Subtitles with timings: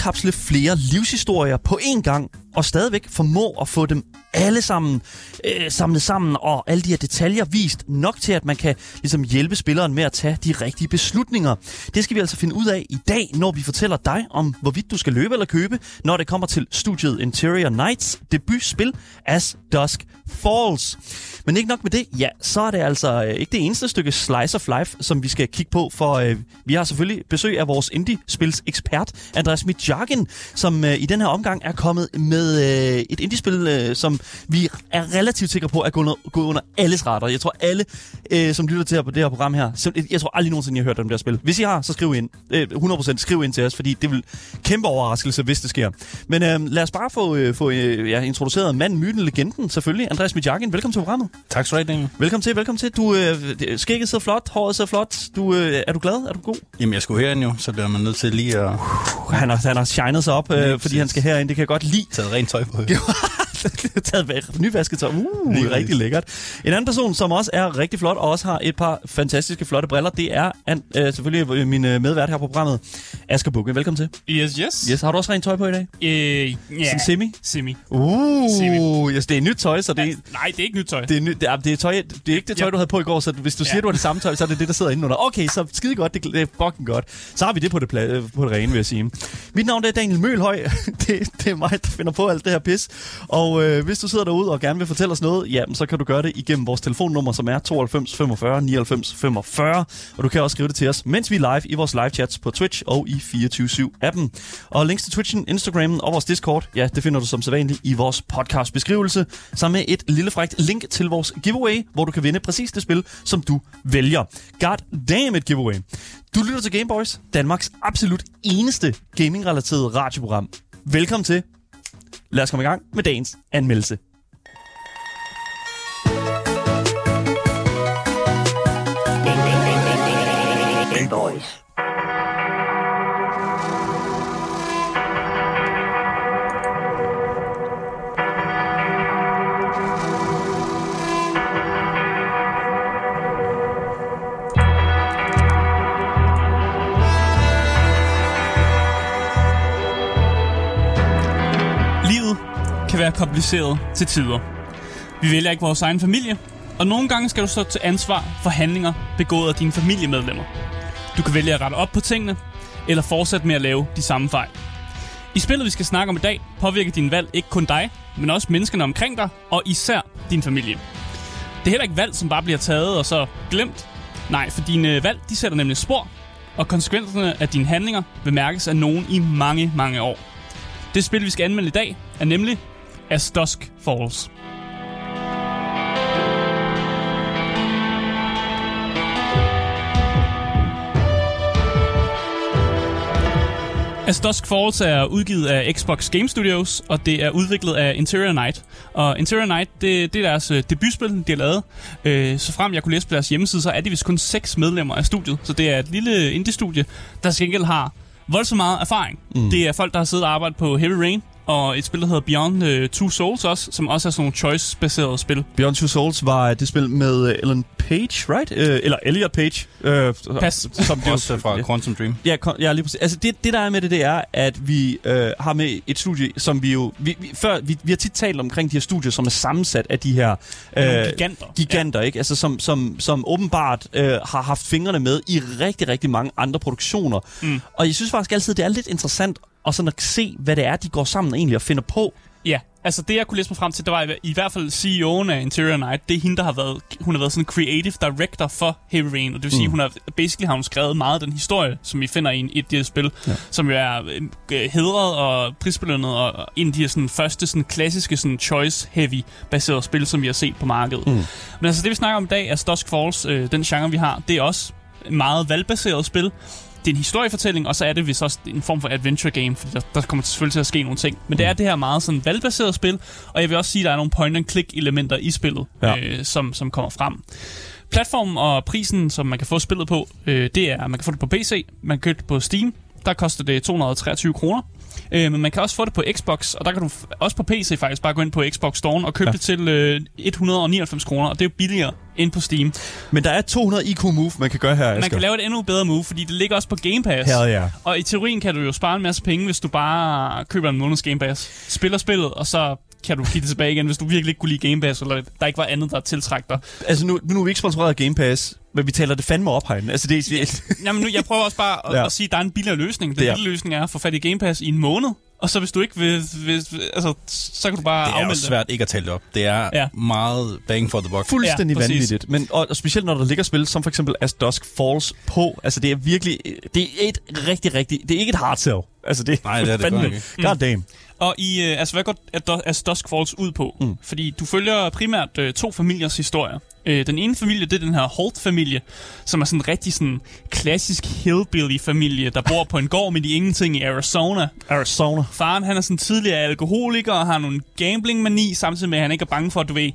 [0.00, 5.02] indkapsle flere livshistorier på én gang, og stadigvæk formå at få dem alle sammen
[5.44, 9.22] øh, samlet sammen, og alle de her detaljer vist nok til, at man kan ligesom
[9.22, 11.54] hjælpe spilleren med at tage de rigtige beslutninger.
[11.94, 14.90] Det skal vi altså finde ud af i dag, når vi fortæller dig om, hvorvidt
[14.90, 18.92] du skal løbe eller købe, når det kommer til studiet Interior Nights debutspil
[19.26, 20.98] As Dusk Falls.
[21.46, 24.12] Men ikke nok med det, ja, så er det altså øh, ikke det eneste stykke
[24.12, 27.68] Slice of Life, som vi skal kigge på, for øh, vi har selvfølgelig besøg af
[27.68, 33.04] vores indie-spils ekspert, Andreas Mitjagin, som øh, i den her omgang er kommet med øh,
[33.10, 37.06] et indie-spil, øh, som vi er relativt sikre på at gå under, gå under alles
[37.06, 37.26] radar.
[37.26, 37.84] Jeg tror alle,
[38.30, 40.80] øh, som lytter til her på det her program her, jeg tror aldrig nogensinde, I
[40.80, 41.38] har hørt om det her spil.
[41.42, 42.28] Hvis I har, så skriv ind.
[42.50, 44.24] Øh, 100% skriv ind til os, fordi det vil
[44.64, 45.90] kæmpe overraskelse, hvis det sker.
[46.28, 50.08] Men øh, lad os bare få, øh, få øh, ja, introduceret manden, myten, legenden selvfølgelig.
[50.10, 51.28] Andreas Mitjagin, velkommen til programmet.
[51.50, 52.08] Tak skal du have.
[52.18, 52.90] Velkommen til, velkommen til.
[52.90, 53.36] Du, øh,
[53.76, 55.16] skægget sidder flot, håret sidder flot.
[55.36, 56.14] Du, øh, er du glad?
[56.14, 56.54] Er du god?
[56.80, 58.70] Jamen, jeg skulle herind jo, så bliver man nødt til lige at
[59.30, 60.98] Han har, han har shined sig op, øh, Lige fordi præcis.
[60.98, 61.48] han skal herind.
[61.48, 62.06] Det kan jeg godt lide.
[62.12, 62.82] tage rent tøj på.
[64.04, 65.08] taget væk- nyvasket tøj.
[65.44, 66.24] Uh, Lige rigtig lækkert.
[66.64, 69.88] En anden person, som også er rigtig flot, og også har et par fantastiske flotte
[69.88, 72.80] briller, det er an, øh, selvfølgelig min øh, medvært her på programmet,
[73.28, 73.74] Asger Bukke.
[73.74, 74.08] Velkommen til.
[74.34, 74.86] Yes, yes.
[74.90, 75.86] Yes, har du også rent tøj på i dag?
[76.02, 76.50] Øh,
[76.80, 76.84] ja.
[76.84, 77.32] Sådan semi?
[77.42, 77.76] Semi.
[77.90, 79.10] Uh, Semi.
[79.16, 81.04] yes, det er nyt tøj, så det, Ja, nej, det er ikke nyt tøj.
[81.04, 81.92] det, er, nyt, det, er, det, er tøj,
[82.26, 82.70] det er ikke det tøj, Ja.
[82.70, 83.80] du havde på i går, så hvis du siger, Ja.
[83.80, 85.16] du har det samme tøj, så er det det, der sidder inde under.
[85.26, 87.04] Okay, så skide godt, det, det er fucking godt.
[87.34, 89.10] Så har vi det på det, pla- øh, på det rene, vil jeg sige.
[89.54, 90.56] Mit navn det er Daniel Mølhøj.
[91.06, 92.88] det, det er mig, der finder på alt det her pis.
[93.28, 95.98] Og øh, hvis du sidder derude og gerne vil fortælle os noget, jamen, så kan
[95.98, 99.84] du gøre det igennem vores telefonnummer, som er 92 45 99 45.
[100.16, 102.10] Og du kan også skrive det til os, mens vi er live i vores live
[102.10, 104.28] chats på Twitch og i 24-7-appen.
[104.70, 107.94] Og links til Twitchen, Instagram og vores Discord, ja, det finder du som sædvanligt i
[107.94, 112.22] vores podcast beskrivelse, sammen med et lille frækt link til vores giveaway, hvor du kan
[112.22, 114.24] vinde præcis det spil, som du vælger.
[114.60, 114.76] God
[115.08, 115.74] damn it giveaway.
[116.34, 120.48] Du lytter til Gameboys, Danmarks absolut eneste gaming-relaterede radioprogram.
[120.84, 121.42] Velkommen til.
[122.30, 123.98] Lad os komme i gang med dagens anmeldelse.
[131.10, 131.64] Boys.
[153.10, 154.38] Være kompliceret til tider.
[155.22, 156.38] Vi vælger ikke vores egen familie,
[156.78, 160.44] og nogle gange skal du stå til ansvar for handlinger begået af dine familiemedlemmer.
[161.16, 162.36] Du kan vælge at rette op på tingene,
[162.88, 164.48] eller fortsætte med at lave de samme fejl.
[165.34, 168.30] I spillet, vi skal snakke om i dag, påvirker din valg ikke kun dig, men
[168.30, 170.00] også menneskerne omkring dig, og især
[170.30, 170.74] din familie.
[171.58, 173.88] Det er heller ikke valg, som bare bliver taget og så glemt.
[174.30, 176.08] Nej, for dine valg, de sætter nemlig spor,
[176.56, 180.18] og konsekvenserne af dine handlinger vil mærkes af nogen i mange, mange år.
[180.94, 182.58] Det spil, vi skal anmelde i dag, er nemlig
[183.12, 184.30] As Dusk Falls.
[194.06, 198.32] As Dusk Falls er udgivet af Xbox Game Studios, og det er udviklet af Interior
[198.32, 198.64] Night.
[198.94, 201.62] Og Interior Night, det, det er deres øh, debutspil, de har lavet.
[202.04, 204.58] Øh, så frem jeg kunne læse på deres hjemmeside, så er de vist kun seks
[204.58, 205.38] medlemmer af studiet.
[205.42, 206.84] Så det er et lille indie-studie,
[207.22, 207.92] der til gengæld har
[208.28, 209.18] voldsomt meget erfaring.
[209.34, 209.50] Mm.
[209.50, 212.06] Det er folk, der har siddet og arbejdet på Heavy Rain, og et spil, der
[212.06, 215.44] hedder Beyond uh, Two Souls også, som også er sådan nogle choice-baserede spil.
[215.56, 218.52] Beyond Two Souls var det spil med øh, Ellen Page, right?
[218.56, 219.66] Øh, eller Elliot Page.
[219.80, 220.68] Øh, Pas.
[220.72, 221.62] Som det Også fra.
[221.62, 222.16] Quantum Dream.
[222.24, 223.00] Ja, ja, lige præcis.
[223.00, 225.98] Altså det, det der er med det, det er, at vi øh, har med et
[225.98, 226.92] studie, som vi jo...
[226.98, 229.86] Vi, vi, før, vi, vi har tit talt omkring de her studier, som er sammensat
[229.90, 230.36] af de her...
[230.76, 231.46] Nogle giganter.
[231.56, 232.06] Giganter, ja.
[232.06, 232.18] ikke?
[232.18, 236.60] Altså som, som, som åbenbart øh, har haft fingrene med i rigtig, rigtig mange andre
[236.60, 237.20] produktioner.
[237.42, 237.60] Mm.
[237.74, 240.64] Og jeg synes faktisk altid, det er lidt interessant at, sådan at se, hvad det
[240.66, 242.14] er, de går sammen egentlig og finder på.
[242.44, 244.66] Ja, altså det jeg kunne læse mig frem til, det var i, i hvert fald
[244.68, 247.92] CEO'en af Interior Night, det er hende, der har været, hun har været sådan creative
[248.00, 249.70] director for Heavy Rain, og det vil sige, Mm.
[249.70, 252.58] hun har, basically har hun skrevet meget af den historie, som vi finder i et
[252.64, 253.32] af de spil, Ja.
[253.50, 254.02] som jo er
[254.52, 258.38] øh, hedret og prisbelønnet, og og en af de her sådan, første sådan, klassiske sådan,
[258.42, 261.06] choice-heavy baserede spil, som vi har set på markedet.
[261.06, 261.12] Mm.
[261.60, 263.96] Men altså det vi snakker om i dag er Dusk Falls, øh, den genre vi
[263.96, 264.72] har, det er også
[265.06, 266.30] et meget valgbaseret spil,
[266.84, 269.56] det er en historiefortælling, og så er det vist også en form for adventure game,
[269.56, 271.18] fordi der, der kommer selvfølgelig til at ske nogle ting.
[271.28, 272.98] Men det er det her meget sådan valgbaseret spil,
[273.34, 275.96] og jeg vil også sige, at der er nogle point-and-click-elementer i spillet, Ja.
[275.98, 277.22] øh, som, som kommer frem.
[277.90, 281.10] Platformen og prisen, som man kan få spillet på, øh, det er, man kan få
[281.10, 282.74] det på PC, man kan købe det på Steam,
[283.06, 284.62] der koster det 223 kroner.
[285.12, 287.42] Øh, men man kan også få det på Xbox, og der kan du også på
[287.42, 289.32] PC faktisk bare gå ind på Xbox Store og købe ja.
[289.32, 292.72] det til øh, 199 kroner, og det er jo billigere end på Steam.
[293.10, 295.10] Men der er 200 IQ move, man kan gøre her, Man Asger.
[295.10, 297.32] kan lave et endnu bedre move, fordi det ligger også på Game Pass.
[297.32, 297.70] Hell yeah.
[297.84, 300.78] Og i teorien kan du jo spare en masse penge, hvis du bare køber en
[300.78, 301.72] måneds Game Pass.
[301.74, 302.76] Spiller spillet, og så
[303.06, 305.22] kan du give det tilbage igen, hvis du virkelig ikke kunne lide Game Pass, eller
[305.40, 306.58] der ikke var andet, der tiltræk dig.
[306.88, 309.50] Altså, nu, nu er vi ikke sponsoreret af Game Pass, men vi taler det fandme
[309.50, 309.92] op herinde.
[309.92, 310.60] Altså, det er...
[310.84, 311.98] Jamen nu, jeg prøver også bare at, Ja.
[311.98, 312.06] ja.
[312.06, 313.18] at sige, at der er en billigere løsning.
[313.18, 315.50] Den er- billige løsning er at få fat i Game Pass i en måned, og
[315.50, 318.46] så hvis du ikke vil, vil altså, så kan du bare Det er afmelde også
[318.46, 319.22] svært ikke at tale det op.
[319.34, 319.68] Det er Ja.
[319.72, 319.88] ja.
[319.94, 321.26] meget bang for the buck.
[321.28, 321.94] Fuldstændig Ja, ja, præcis.
[322.10, 322.28] vanvittigt.
[322.30, 325.60] Men, og, og specielt når der ligger spil, som for eksempel As Dusk Falls på.
[325.64, 326.38] Altså, det er virkelig...
[326.74, 327.18] Det er et
[327.48, 327.98] rigtig, rigtig...
[328.08, 328.76] Det er ikke et hard sell.
[329.06, 330.42] Altså, det Nej, det er det fandme, godt ikke.
[330.48, 330.84] God damn.
[331.18, 333.76] Og i, øh, altså, hvad går as Dusk Falls ud på?
[333.80, 333.96] Mm.
[334.02, 336.58] Fordi du følger primært øh, to familiers historier.
[336.86, 338.80] Øh, den ene familie, det er den her Holt-familie,
[339.24, 343.34] som er sådan en rigtig sådan klassisk hillbilly-familie, der bor på en gård midt i
[343.34, 344.48] ingenting i Arizona.
[344.68, 345.22] Arizona.
[345.32, 349.22] Faren, han er sådan tidligere alkoholiker og har nogle gambling-mani, samtidig med, at han ikke
[349.22, 349.90] er bange for, at du ved,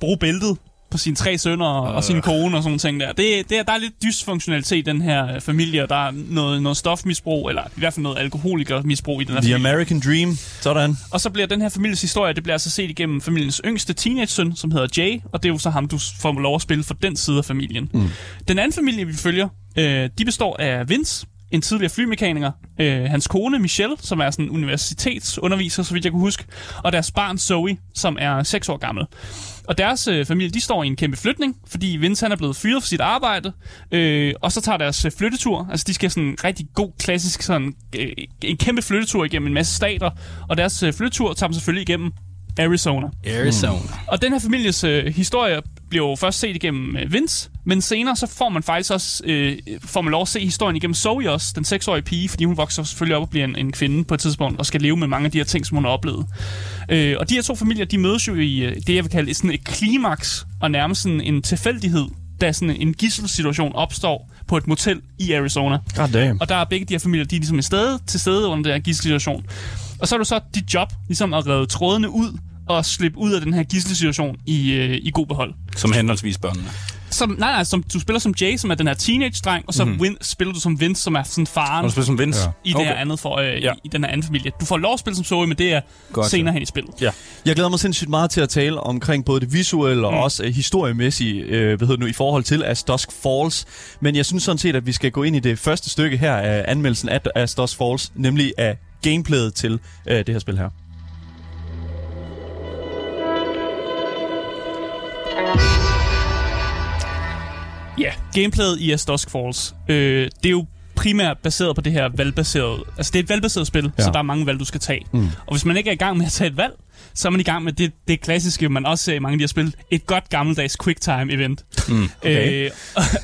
[0.00, 0.56] bruge bæltet
[0.96, 3.12] på sine tre sønner og, og sin kone og sådan ting der.
[3.12, 6.10] Det, det er, der er lidt dysfunktionalitet i den her øh, familie, og der er
[6.14, 9.70] noget, noget stofmisbrug, eller i hvert fald noget alkoholikermisbrug i den her The familie.
[9.70, 10.38] American Dream.
[10.60, 10.96] Sådan.
[11.10, 14.56] Og så bliver den her families historie, det bliver altså set igennem familiens yngste teenage-søn,
[14.56, 16.94] som hedder Jay, og det er jo så ham, du får lov at spille for
[16.94, 17.88] den side af familien.
[17.94, 18.08] Mm.
[18.48, 19.48] Den anden familie, vi følger,
[19.78, 22.50] øh, de består af Vince, en tidligere flymekaniker,
[22.80, 26.44] øh, hans kone Michelle, som er sådan en universitetsunderviser, så vidt jeg kunne huske,
[26.84, 29.04] og deres barn Zoe, som er 6 år gammel.
[29.68, 32.56] Og deres øh, familie, de står i en kæmpe flytning, fordi Vince han er blevet
[32.56, 33.52] fyret for sit arbejde,
[33.92, 37.42] øh, og så tager deres øh, flyttetur, altså de skal sådan en rigtig god, klassisk
[37.42, 38.08] sådan, øh,
[38.42, 40.10] en kæmpe flyttetur igennem en masse stater,
[40.48, 42.12] og deres øh, flyttetur tager dem selvfølgelig igennem
[42.58, 43.08] Arizona.
[43.26, 43.78] Arizona.
[44.06, 45.60] Og den her families øh, historie
[45.96, 49.58] bliver jo først set igennem øh, Vince, men senere så får man faktisk også øh,
[49.84, 52.82] får man lov at se historien igennem Zoe også, den 6-årige pige, fordi hun vokser
[52.82, 55.24] selvfølgelig op og bliver en, en kvinde på et tidspunkt, og skal leve med mange
[55.24, 56.26] af de her ting, som hun har oplevet.
[56.88, 59.34] Øh, og de her to familier, de mødes jo i øh, det, jeg vil kalde
[59.34, 62.04] sådan et klimaks, og nærmest sådan en tilfældighed,
[62.40, 65.78] da sådan en gisselsituation opstår på et motel i Arizona.
[65.96, 66.40] God damn.
[66.40, 68.62] Og der er begge de her familier, de er ligesom et sted til stede under
[68.62, 69.46] den her gisselsituation.
[70.00, 72.38] Og så er det så dit job, ligesom at redde trådene ud
[72.68, 75.54] og slippe ud af den her gisselsituation i, øh, i god behold.
[75.76, 76.68] Som henholdsvis børnene.
[77.10, 79.84] Som, nej, nej, som, du spiller som Jay, som er den her teenage-dreng, og så
[79.84, 80.00] mm.
[80.00, 82.40] Win, spiller du som Vince, som er sådan faren Og du spiller som Vince.
[82.44, 82.50] Ja.
[82.64, 83.72] i det her andet for, øh, Ja.
[83.72, 84.52] i, i den her anden familie.
[84.60, 85.80] Du får lov at spille som Zoe, men det er
[86.12, 86.52] Godt, senere ja.
[86.52, 86.94] hen i spillet.
[87.00, 87.10] Ja.
[87.44, 90.18] Jeg glæder mig sindssygt meget til at tale omkring både det visuelle og Mm.
[90.18, 93.66] også uh, historiemæssige, uh, hvad hedder nu, i forhold til As Dusk Falls.
[94.00, 96.32] Men jeg synes sådan set, at vi skal gå ind i det første stykke her
[96.36, 100.68] af anmeldelsen af As Dusk Falls, nemlig af gameplayet til uh, det her spil her.
[107.98, 110.66] Ja, gameplayet i As Dusk Falls, øh, det er jo
[110.96, 112.84] primært baseret på det her valgbaserede...
[112.96, 114.02] Altså, det er et valgbaseret spil, Ja.
[114.04, 115.00] så der er mange valg, du skal tage.
[115.12, 115.28] Mm.
[115.46, 116.72] Og hvis man ikke er i gang med at tage et valg,
[117.14, 119.38] så er man i gang med det, det klassiske, man også ser i mange af
[119.38, 119.74] de her spil.
[119.90, 121.64] Et godt gammeldags quicktime-event.
[121.88, 122.08] Mm.
[122.20, 122.64] Okay.
[122.64, 122.70] Øh,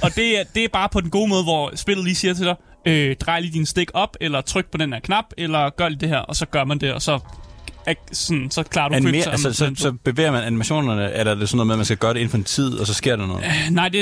[0.03, 2.45] og det er, det er bare på den gode måde, hvor spillet lige siger til
[2.47, 2.55] dig,
[2.87, 6.01] øh, drej lige din stik op, eller tryk på den her knap, eller gør lige
[6.01, 7.19] det her, og så gør man det, og så,
[8.13, 9.33] sådan, så klarer du Animer, quicktime.
[9.33, 11.97] altså, så, så bevæger man animationerne, eller er det sådan noget med, at man skal
[11.97, 13.45] gøre det inden for en tid, og så sker der noget?
[13.71, 13.99] Nej, det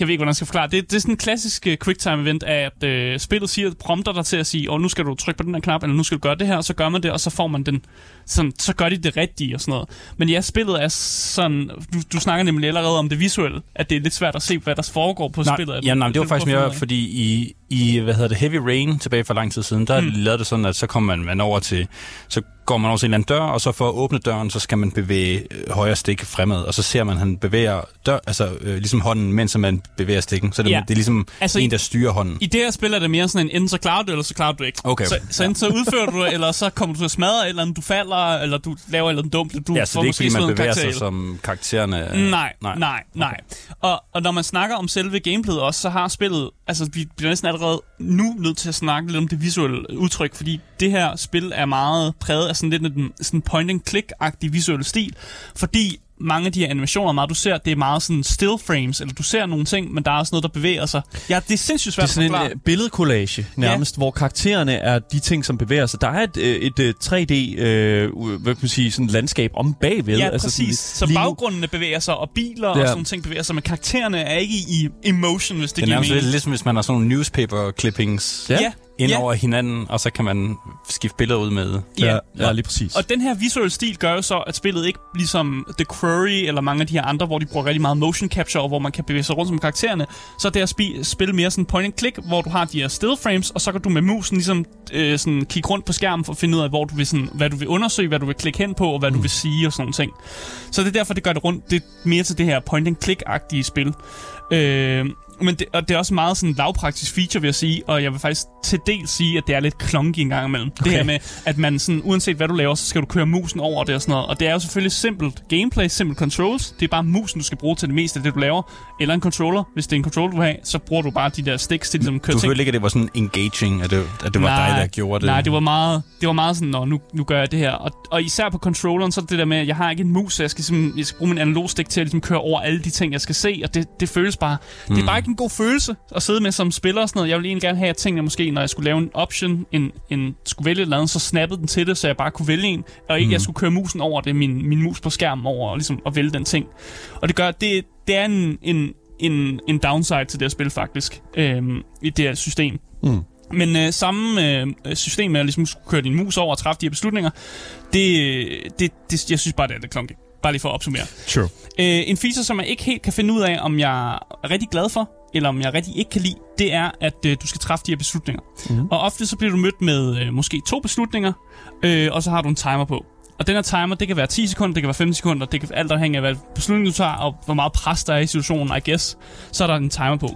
[0.00, 0.68] jeg ved ikke, hvordan jeg skal forklare.
[0.70, 4.26] Det, det er sådan en klassisk uh, quicktime-event, af at øh, spillet siger, prompter dig
[4.26, 6.18] til at sige, åh, nu skal du trykke på den her knap, eller nu skal
[6.18, 7.84] du gøre det her, og så gør man det, og så får man den,
[8.26, 9.88] sådan, så gør de det rigtige og sådan noget.
[10.16, 13.96] Men ja, spillet er sådan, du, du snakker nemlig allerede om det visuelle, at det
[13.96, 15.84] er lidt svært at se, hvad der foregår på Nej, spillet.
[15.84, 18.98] ja, nej, det var du faktisk mere, fordi i, i, hvad hedder det, Heavy Rain
[18.98, 20.10] tilbage for lang tid siden, der mm.
[20.14, 21.88] lavede det sådan, at så kommer man, man over til,
[22.28, 24.50] så går man over til en eller anden dør, og så for at åbne døren,
[24.50, 27.80] så skal man bevæge øh, højre stik fremad, og så ser man, at han bevæger
[28.06, 30.52] dør, altså øh, ligesom hånden, mens man bevæger stikken.
[30.52, 30.80] Så det, Ja.
[30.88, 32.38] det er ligesom Altså, en, der styrer hånden.
[32.40, 34.34] I det her spil er det mere sådan en, enten så klarer du eller så
[34.34, 34.78] klarer du ikke.
[34.84, 35.04] Okay.
[35.06, 37.80] Så, så enten så udfører du eller så kommer du til at smadre, eller du
[37.80, 39.52] falder, eller du laver eller andet dumt.
[39.66, 42.14] Du ja, så får det er ikke, måske fordi man bevæger karakter sig som karaktererne.
[42.14, 43.02] øh, Nej, nej, nej.
[43.14, 43.40] nej.
[43.80, 47.30] Og, og når man snakker om selve gameplayet også, så har spillet, altså vi bliver
[47.30, 51.16] næsten allerede nu nødt til at snakke lidt om det visuelle udtryk, fordi det her
[51.16, 55.14] spil er meget præget af sådan lidt en sådan point and click-agtig visuel stil,
[55.56, 59.00] fordi mange af de her animationer, meget du ser, det er meget sådan still frames,
[59.00, 61.02] eller du ser nogle ting, men der er også noget, der bevæger sig.
[61.30, 62.46] Ja, det er sindssygt Det svært er sådan at forklare.
[62.52, 64.00] en uh, billedcollage nærmest, ja.
[64.00, 66.00] hvor karaktererne er de ting, som bevæger sig.
[66.00, 69.74] Der er et, øh, et, et 3D øh, hvad kan man sige, sådan landskab om
[69.80, 70.18] bagved.
[70.18, 70.78] Ja, altså præcis.
[70.78, 72.82] Sådan, Så baggrundene bevæger sig, og biler og Ja.
[72.82, 75.86] sådan nogle ting bevæger sig, men karaktererne er ikke i emotion, hvis det, Det er
[75.86, 76.30] giver nærmest lidt mening.
[76.30, 78.46] ligesom, hvis man har sådan nogle newspaper clippings.
[78.50, 78.58] Ja.
[78.60, 79.18] Ja, ind Ja.
[79.20, 80.56] over hinanden, og så kan man
[80.88, 81.80] skifte billeder ud med.
[82.00, 82.18] Ja.
[82.38, 82.96] ja lige præcis.
[82.96, 86.60] Og den her visuelle stil gør jo så, at spillet ikke ligesom The Quarry eller
[86.60, 88.92] mange af de her andre, hvor de bruger rigtig meget motion capture, og hvor man
[88.92, 90.06] kan bevæge sig rundt som karaktererne,
[90.40, 92.80] så er det at spi- spille mere sådan point and click, hvor du har de
[92.80, 95.92] her still frames, og så kan du med musen ligesom øh, sådan kigge rundt på
[95.92, 98.18] skærmen for at finde ud af, hvor du vil sådan, hvad du vil undersøge, hvad
[98.18, 99.16] du vil klikke hen på, og hvad mm.
[99.16, 100.12] du vil sige og sådan nogle ting.
[100.70, 102.88] Så det er derfor, det gør det rundt det er mere til det her point
[102.88, 103.92] and click-agtige spil.
[104.52, 105.04] Øh,
[105.40, 108.02] men det, og det er også meget sådan en lavpraktisk feature, vil jeg sige, og
[108.02, 110.70] jeg vil faktisk til del sige, at det er lidt klonky en gang imellem.
[110.80, 110.84] Okay.
[110.84, 113.60] Det her med, at man sådan, uanset hvad du laver, så skal du køre musen
[113.60, 114.26] over det og sådan noget.
[114.26, 116.74] Og det er jo selvfølgelig simpelt gameplay, simpelt controls.
[116.80, 118.62] Det er bare musen, du skal bruge til det meste af det, du laver.
[119.00, 119.62] Eller en controller.
[119.74, 121.90] Hvis det er en controller, du vil have, så bruger du bare de der sticks
[121.90, 124.34] til ligesom at køre Du følte ikke, at det var sådan engaging, at det, at
[124.34, 125.26] det var Nej, dig, der gjorde det?
[125.26, 127.70] Nej, det var meget, det var meget sådan, Nå, nu, nu gør jeg det her.
[127.72, 130.00] Og, og især på controlleren, så er det det der med, at jeg har ikke
[130.00, 132.38] en mus, så jeg skal, simpelthen, jeg skal bruge min analogstik til at ligesom køre
[132.38, 133.60] over alle de ting, jeg skal se.
[133.64, 134.56] Og det, det føles bare...
[134.88, 134.94] Mm.
[134.94, 137.30] Det er bare ikke en god følelse at sidde med som spiller og sådan noget.
[137.30, 139.92] Jeg ville egentlig gerne have, at tingene måske, når jeg skulle lave en option, en,
[140.10, 142.48] en skulle vælge et eller andet, så snappede den til det, så jeg bare kunne
[142.48, 142.84] vælge en.
[143.08, 143.32] Og ikke, mm.
[143.32, 146.16] jeg skulle køre musen over det, min, min mus på skærmen over, og ligesom at
[146.16, 146.66] vælge den ting.
[147.14, 150.70] Og det gør, det, det er en, en, en, en downside til det her spil
[150.70, 152.78] faktisk, øhm, i det her system.
[153.02, 153.20] Mm.
[153.52, 156.80] Men øh, samme øh, system med at ligesom skulle køre din mus over og træffe
[156.80, 157.30] de her beslutninger,
[157.92, 160.12] det, det, det, jeg synes bare, det er lidt klonky.
[160.46, 161.02] Bare lige for at opsummere.
[161.28, 161.48] True.
[161.78, 164.68] Øh, en feature, som jeg ikke helt kan finde ud af, om jeg er rigtig
[164.68, 167.58] glad for, eller om jeg rigtig ikke kan lide, det er, at øh, du skal
[167.58, 168.42] træffe de her beslutninger.
[168.70, 168.88] Mm.
[168.90, 171.32] Og ofte så bliver du mødt med øh, måske to beslutninger,
[171.82, 173.04] øh, og så har du en timer på.
[173.38, 175.60] Og den her timer, det kan være 10 sekunder, det kan være 15 sekunder, det
[175.60, 178.26] kan alt afhængig af, hvad beslutning du tager, og hvor meget pres der er i
[178.26, 179.18] situationen, I guess.
[179.52, 180.28] Så er der en timer på.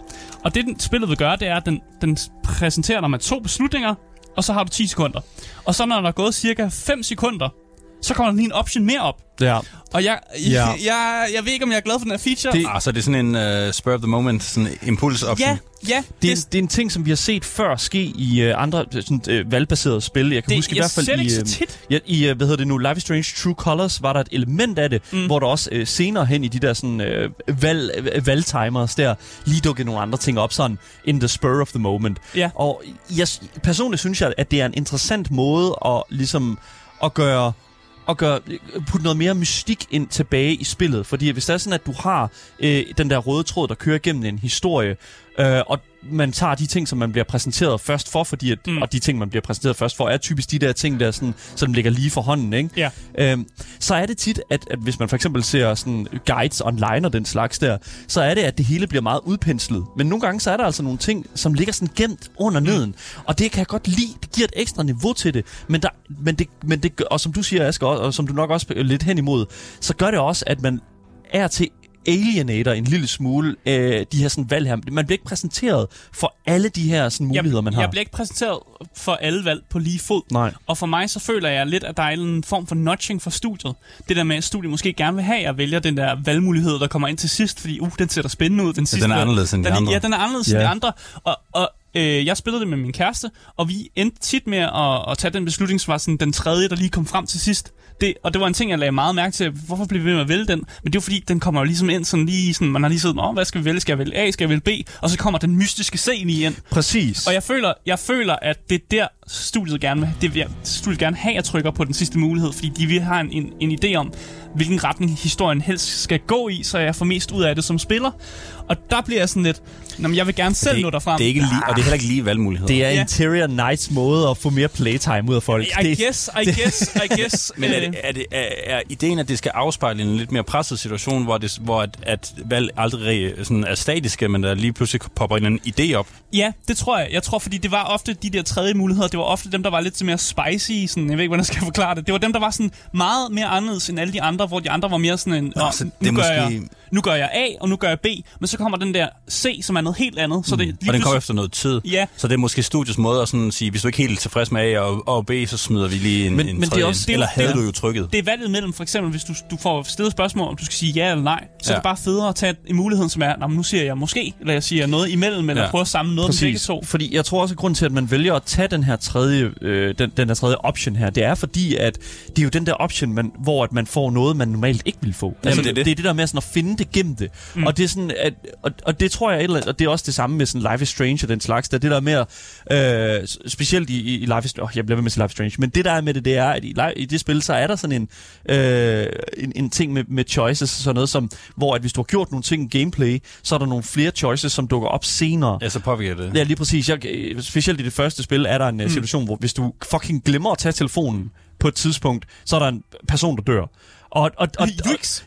[0.45, 3.40] Og det, den spillet vil gøre, det er, at den, den præsenterer dig med to
[3.40, 3.95] beslutninger,
[4.37, 5.21] og så har du 10 sekunder.
[5.64, 7.49] Og så når der er gået cirka 5 sekunder,
[8.02, 9.23] så kommer der lige en option mere op.
[9.40, 9.59] Ja.
[9.93, 10.19] Og jeg,
[10.51, 10.67] Ja.
[10.67, 12.53] jeg, jeg, jeg ved ikke, om jeg er glad for den her feature.
[12.53, 15.49] Det- Ah, så det er sådan en uh, spur of the moment, sådan en impulsoption.
[15.49, 16.03] ja, ja.
[16.23, 18.85] Det, er, det er en ting, som vi har set før ske i uh, andre
[18.91, 20.33] sådan, uh, valgbaserede spil.
[20.33, 21.81] Jeg kan Det- huske i jeg hvert fald det i, ikke så tit.
[21.91, 24.29] Ja, i, uh, hvad hedder det nu, Life is Strange True Colors var der et
[24.33, 25.27] element af det, mm.
[25.27, 29.15] hvor der også uh, senere hen i de der sådan uh, valg, uh, valgtimers der,
[29.45, 32.19] lige dukkede nogle andre ting op, sådan in the spur of the moment.
[32.37, 32.51] Ja.
[32.55, 32.83] Og
[33.17, 33.27] jeg,
[33.63, 36.59] personligt synes jeg, at det er en interessant måde at ligesom
[37.05, 37.53] at gøre
[38.09, 41.07] at gøre, øh, putte noget mere mystik ind tilbage i spillet.
[41.07, 43.99] Fordi hvis det er sådan, at du har øh, den der røde tråd, der kører
[43.99, 44.97] gennem en historie,
[45.39, 48.83] øh, og man tager de ting, som man bliver præsenteret først for, fordi at, mm.
[48.83, 51.35] og de ting, man bliver præsenteret først for, er typisk de der ting, der sådan,
[51.57, 52.71] som ligger lige for hånden, ikke?
[52.77, 52.91] Ja.
[53.19, 53.47] Øhm,
[53.79, 57.13] så er det tit, at, at hvis man for eksempel ser sådan guides online og
[57.13, 59.85] den slags der, så er det, at det hele bliver meget udpenslet.
[59.97, 62.95] Men nogle gange, så er der altså nogle ting, som ligger sådan gemt under neden.
[63.25, 64.15] Og det kan jeg godt lide.
[64.23, 65.47] Det giver et ekstra niveau til det.
[65.69, 68.33] Men, der, men, det, men det, og som du siger, Asger, og og som du
[68.33, 69.47] nok også lidt hen imod,
[69.81, 70.81] så gør det også, at man
[71.33, 71.69] er til
[72.07, 74.76] alienator en lille smule øh, de her sådan valg her.
[74.92, 77.80] Man bliver ikke præsenteret for alle de her sådan muligheder, jeg, man har.
[77.80, 78.59] Jeg bliver ikke præsenteret
[78.97, 80.23] for alle valg på lige fod.
[80.33, 80.52] Nej.
[80.66, 83.30] Og for mig så føler jeg lidt, at der er en form for notching for
[83.30, 83.75] studiet.
[84.09, 86.78] Det der med, at studiet måske gerne vil have, at jeg vælger den der valgmulighed,
[86.78, 88.73] der kommer ind til sidst, fordi uh, den ser da spændende ud.
[88.73, 89.92] Den, sidste, den er anderledes end de den, andre.
[89.92, 90.62] Ja, den er anderledes end Ja.
[90.64, 90.92] de andre.
[91.25, 95.11] Og, og øh, jeg spillede det med min kæreste, og vi endte tit med at,
[95.11, 97.73] at tage den beslutning, som var sådan den tredje, der lige kom frem til sidst.
[98.00, 99.50] Det, og det var en ting, jeg lagde meget mærke til.
[99.66, 100.62] Hvorfor blev vi ved med at vælge den?
[100.85, 103.00] Men det var fordi, den kommer jo ligesom ind sådan lige sådan, man har lige
[103.00, 103.80] siddet, Åh, hvad skal vi vælge?
[103.80, 104.30] Skal jeg vælge A?
[104.30, 104.88] Skal jeg vælge B?
[105.00, 106.54] Og så kommer den mystiske C lige ind.
[106.71, 107.26] Præcis.
[107.26, 110.99] Og jeg føler, jeg føler, at det er der, studiet gerne vil, det vil studiet
[110.99, 113.52] gerne have, at jeg trykker på den sidste mulighed, fordi de vil have en, en,
[113.71, 114.12] en idé om,
[114.54, 117.78] hvilken retning historien helst skal gå i, så jeg får mest ud af det som
[117.78, 118.11] spiller.
[118.69, 119.62] Og der bliver jeg sådan lidt,
[119.99, 121.16] Nå, men jeg vil gerne selv det, nå derfrem.
[121.19, 122.66] det er ikke lige, og det er heller ikke lige valgmuligheder.
[122.75, 123.00] det er Ja.
[123.00, 125.66] Interior Nights måde at få mere playtime ud af folk.
[125.66, 127.52] I det, guess, I guess, I guess.
[127.57, 130.33] Men er, øh, det, er, det, er, er ideen, at det skal afspejle en lidt
[130.33, 134.55] mere presset situation, hvor, det, hvor at, at valg aldrig sådan er statiske, men der
[134.55, 136.07] lige pludselig popper en anden idé op?
[136.33, 137.09] Ja, det tror jeg.
[137.13, 139.71] Jeg tror, fordi det var ofte de der tredje muligheder, det var ofte dem, der
[139.71, 142.07] var lidt mere spicy, sådan, jeg ved ikke, hvordan jeg skal forklare det.
[142.07, 144.71] Det var dem, der var sådan meget mere anderledes end alle de andre, hvor de
[144.71, 147.01] andre var mere sådan en, Nå, "Nå, så nu, det er gør måske- jeg, nu
[147.01, 148.07] gør jeg A, og nu gør jeg B,
[148.41, 150.47] men så kommer den der C, som er noget helt andet.
[150.47, 151.81] Så det, lige Og den kommer efter noget tid.
[151.85, 152.07] Ja.
[152.17, 154.53] Så det er måske studiets måde at sådan sige, hvis du ikke er helt tilfreds
[154.53, 156.71] med A og, og B, så smider vi lige en, Men- en men det er
[156.71, 157.13] tredje også- ind.
[157.15, 158.09] Eller det- havde det- du jo trykket.
[158.13, 160.75] Det er valget mellem, for eksempel, hvis du, du får stillet spørgsmål, om du skal
[160.75, 161.75] sige ja eller nej, så ja.
[161.75, 163.99] Er det bare federe at tage en mulighed, som er, "Nå, men nu siger jeg
[163.99, 165.67] måske, eller jeg siger noget imellem, eller ja.
[165.67, 165.71] Ja.
[165.71, 166.67] prøve at samle noget af begge Præcis.
[166.67, 166.83] to.
[166.85, 169.51] Fordi jeg tror også, at grunden til, at man vælger at tage den her tredje,
[169.63, 172.67] øh, den, den her tredje option her, det er fordi, at det er jo den
[172.67, 175.35] der option, man, hvor at man får noget, man normalt ikke vil få.
[175.45, 175.85] Altså, det er det.
[175.85, 177.29] det er det der med sådan at finde gemte, gemte.
[177.55, 177.67] Mm.
[177.67, 180.05] Og det er sådan, at, og, og det tror jeg, eller og det er også
[180.07, 182.25] det samme med sådan Life is Strange og den slags, der det der er
[182.67, 185.27] at, øh, specielt i, i, Life is Strange, oh, jeg bliver ved med at Life
[185.27, 187.43] is Strange, men det der er med det, det er, at i, i det spil,
[187.43, 188.09] så er der sådan en,
[188.57, 189.07] øh,
[189.37, 192.31] en, en ting med, med choices, sådan noget som, hvor at hvis du har gjort
[192.31, 195.59] nogle ting i gameplay, så er der nogle flere choices, som dukker op senere.
[195.63, 196.37] Ja, så påvirker det.
[196.37, 196.89] Ja, lige præcis.
[196.89, 198.89] Jeg, øh, specielt i det første spil er der en mm.
[198.89, 202.69] situation, hvor hvis du fucking glemmer at tage telefonen på et tidspunkt, så er der
[202.69, 203.61] en person, der dør.
[203.61, 204.69] Og, og, og, og,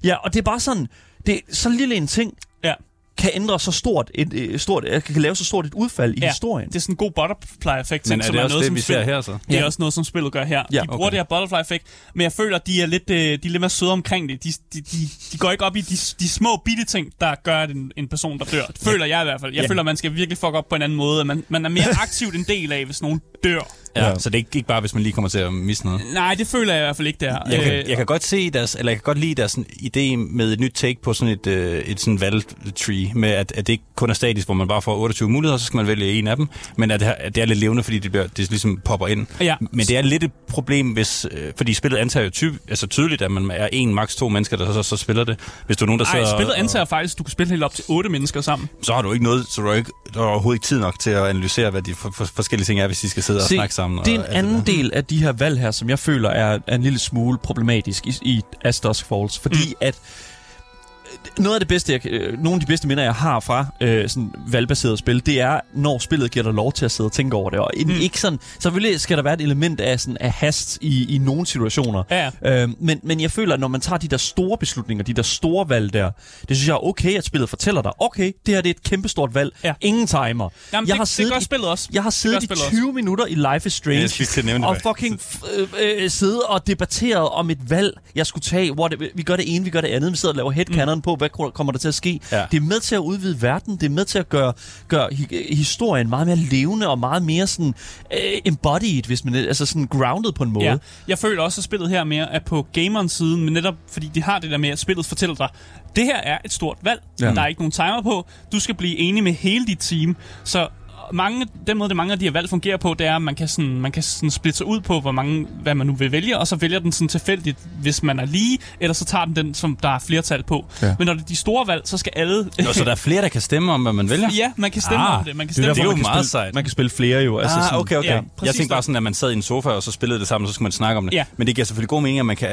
[0.04, 0.88] ja, og det er bare sådan,
[1.26, 2.74] det er så lille en ting, Ja
[3.18, 6.20] kan ændre så stort et, et stort, øh, kan lave så stort et udfald i
[6.22, 6.68] Ja, historien.
[6.70, 8.76] Det er sådan en god butterfly-effekt, Men er som det er også noget, det, som
[8.76, 9.32] vi spil- ser her så?
[9.48, 9.66] Det er Ja.
[9.66, 10.64] også noget, som spillet gør her.
[10.74, 11.12] Ja, de bruger okay.
[11.12, 13.70] det her butterfly-effekt, men jeg føler, at de er lidt, øh, de er lidt mere
[13.70, 14.44] søde omkring det.
[14.44, 14.98] De, de, de,
[15.32, 18.08] de går ikke op i de, de små bitte ting, der gør, at en, en
[18.08, 18.66] person, der dør.
[18.66, 19.54] Det føler jeg i hvert fald.
[19.54, 19.68] Jeg Ja.
[19.70, 21.26] føler, at man skal virkelig fuck op på en anden måde.
[21.26, 23.60] Man, man er mere aktivt en del af, hvis nogen dør.
[23.96, 24.20] Ja, Ja.
[24.20, 26.02] så det er ikke, ikke bare, hvis man lige kommer til at miste noget.
[26.14, 27.38] Nej, det føler jeg i hvert fald ikke der.
[27.52, 30.16] Jeg kan, Øh, jeg kan godt se deres, eller jeg kan godt lide deres idé
[30.16, 32.20] med et nyt take på sådan et, øh, et sådan
[33.06, 35.58] valgtree, med at, at det ikke kun er statisk, hvor man bare får 28 muligheder,
[35.58, 38.00] så skal man vælge en af dem, men at at det er lidt levende, fordi
[38.00, 39.28] det, bliver, det ligesom popper ind.
[39.42, 39.56] Ja.
[39.72, 43.22] Men det er lidt et problem, hvis, øh, fordi spillet antager jo ty, altså tydeligt,
[43.22, 45.40] at man er en, maks to mennesker, der så, så, så spiller det.
[45.66, 47.50] Hvis du er nogen, der Ej, sidder spillet og- antager faktisk, at du kan spille
[47.50, 48.70] helt op til otte mennesker sammen.
[48.82, 51.00] så har du ikke noget, så du har, ikke, du har overhovedet ikke tid nok
[51.00, 53.44] til at analysere, hvad de for, for, forskellige ting er, hvis de skal sidde og
[53.48, 54.06] Se, snakke sammen.
[54.06, 56.60] det er en og anden del af de her valg her, som jeg føler er,
[56.68, 59.74] er en lille smule problematisk i, i As Dusk Falls, fordi mm.
[59.82, 59.96] at
[61.38, 64.10] noget af det bedste, jeg, øh, nogle af de bedste minder, jeg har fra øh,
[64.10, 67.36] sådan valgbaseret spil, det er, når spillet giver dig lov til at sidde og tænke
[67.36, 67.60] over det.
[67.60, 67.92] Og mm.
[67.92, 71.46] ikke sådan, selvfølgelig skal der være et element af, sådan, af hast i, i nogle
[71.46, 72.04] situationer.
[72.12, 75.14] Ja, Øh, men, men jeg føler, at når man tager de der store beslutninger, de
[75.14, 76.12] der store valg der,
[76.50, 78.84] det synes jeg er okay, at spillet fortæller dig, okay, det her det er et
[78.84, 79.54] kæmpestort valg.
[79.64, 79.74] Ja.
[79.82, 80.24] Ingen timer.
[80.24, 81.90] Jamen, jeg det, har det siddet gør i- spillet også.
[81.94, 84.76] jeg har siddet i spillet 20 minutter i Life is Strange Ja, jeg det, og
[84.82, 84.86] faktisk.
[84.86, 85.22] fucking
[85.82, 88.74] øh, øh, sidde og debatteret om et valg, jeg skulle tage.
[88.74, 90.12] Hvor det, vi gør det ene, vi gør det andet.
[90.12, 91.02] Vi sidder og laver headcanon mm.
[91.04, 92.20] På, hvad ko- kommer der til at ske.
[92.32, 92.46] Ja.
[92.52, 93.76] Det er med til at udvide verden.
[93.78, 94.54] Det er med til at gøre,
[94.88, 97.74] gøre hi- historien meget mere levende og meget mere sådan
[98.14, 100.66] øh, embodied, hvis man altså sådan grounded på en måde.
[100.66, 100.76] Ja,
[101.08, 104.24] jeg føler også, at spillet her mere er på gamerens side, men netop fordi de
[104.24, 105.50] har det der med, at spillet fortæller dig,
[105.96, 107.02] det her er et stort valg.
[107.22, 107.26] Ja.
[107.34, 108.28] Der er ikke nogen timer på.
[108.52, 110.16] Du skal blive enig med hele dit team.
[110.44, 110.68] Så
[111.14, 113.36] mange, den måde, det mange af de her valg fungerer på, det er, at man
[113.36, 116.12] kan, sådan, man kan sådan splitte sig ud på, hvor mange, hvad man nu vil
[116.12, 119.36] vælge, og så vælger den sådan tilfældigt, hvis man er lige, eller så tager den
[119.36, 120.66] den, som der er flertal på.
[120.82, 120.88] Ja.
[120.88, 120.96] Ja.
[121.00, 122.44] Men når det er de store valg, så skal alle...
[122.60, 124.30] Nå, så der er flere, der kan stemme om, hvad man vælger?
[124.38, 125.36] ja, man kan stemme Ah, om det.
[125.36, 126.54] Man kan Det er, stemme derfor, jo man kan meget spille, sejt.
[126.54, 127.38] Man kan spille flere jo.
[127.40, 128.10] Altså Ah, sådan, okay, okay.
[128.10, 130.20] Ja, Ja, jeg tænkte bare sådan, at man sad i en sofa, og så spillede
[130.20, 131.14] det sammen, så skulle man snakke om det.
[131.14, 131.26] Ja.
[131.38, 132.50] Men det giver selvfølgelig god mening, at man kan...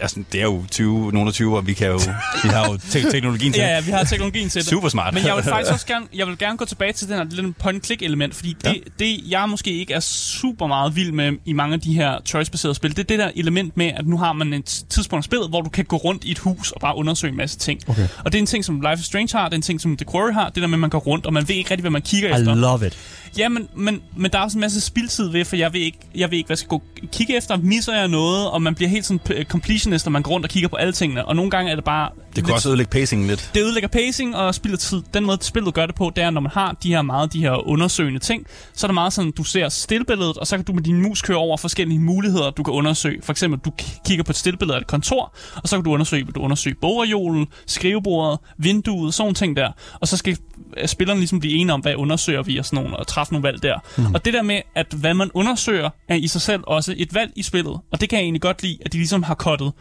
[0.00, 2.00] Altså, det er jo 20, nogle af 20, og vi, kan jo,
[2.44, 3.74] vi har jo te- teknologien til Ja, det.
[3.74, 4.70] ja, vi har teknologien til det.
[4.70, 5.14] Super smart.
[5.14, 7.54] Men jeg vil faktisk også gerne, jeg vil gerne gå tilbage til den her lille
[7.64, 8.72] point-click element, fordi det, ja.
[8.98, 12.74] det, jeg måske ikke er super meget vild med i mange af de her choice-baserede
[12.74, 15.48] spil, det er det der element med, at nu har man et tidspunkt i spillet,
[15.48, 17.80] hvor du kan gå rundt i et hus og bare undersøge en masse ting.
[17.88, 18.08] Okay.
[18.24, 19.96] Og det er en ting, som Life is Strange har, det er en ting, som
[19.96, 21.82] The Quarry har, det der med, at man går rundt, og man ved ikke rigtig,
[21.82, 22.54] hvad man kigger I efter.
[22.54, 22.98] love it.
[23.38, 25.98] Ja, men, men, men der er også en masse spildtid ved, for jeg ved ikke,
[26.14, 27.56] jeg ved ikke hvad jeg skal gå kigge efter.
[27.56, 30.68] Misser jeg noget, og man bliver helt sådan completionist, og man går rundt og kigger
[30.68, 31.24] på alle tingene.
[31.24, 32.10] Og nogle gange er det bare...
[32.36, 33.50] Det kan også ødelægge pacingen lidt.
[33.54, 35.02] Det ødelægger pacing og spilder tid.
[35.14, 37.40] Den måde, spillet gør det på, det er, når man har de her meget de
[37.40, 40.72] her undersøgende ting, så er det meget sådan, du ser stillbilledet, og så kan du
[40.72, 43.22] med din mus køre over forskellige muligheder, du kan undersøge.
[43.22, 43.72] For eksempel, du
[44.04, 47.46] kigger på et stillbillede af et kontor, og så kan du undersøge, du undersøge bogreolen,
[47.66, 49.72] skrivebordet, vinduet, sådan ting der.
[50.00, 50.38] Og så skal
[50.86, 53.62] spillerne ligesom blive enige om, hvad undersøger vi og sådan nogle, og træffe nogle valg
[53.62, 53.78] der.
[53.98, 54.14] Mm.
[54.14, 57.32] Og det der med, at hvad man undersøger, er i sig selv også et valg
[57.36, 57.80] i spillet.
[57.92, 59.72] Og det kan jeg egentlig godt lide, at de ligesom har kottet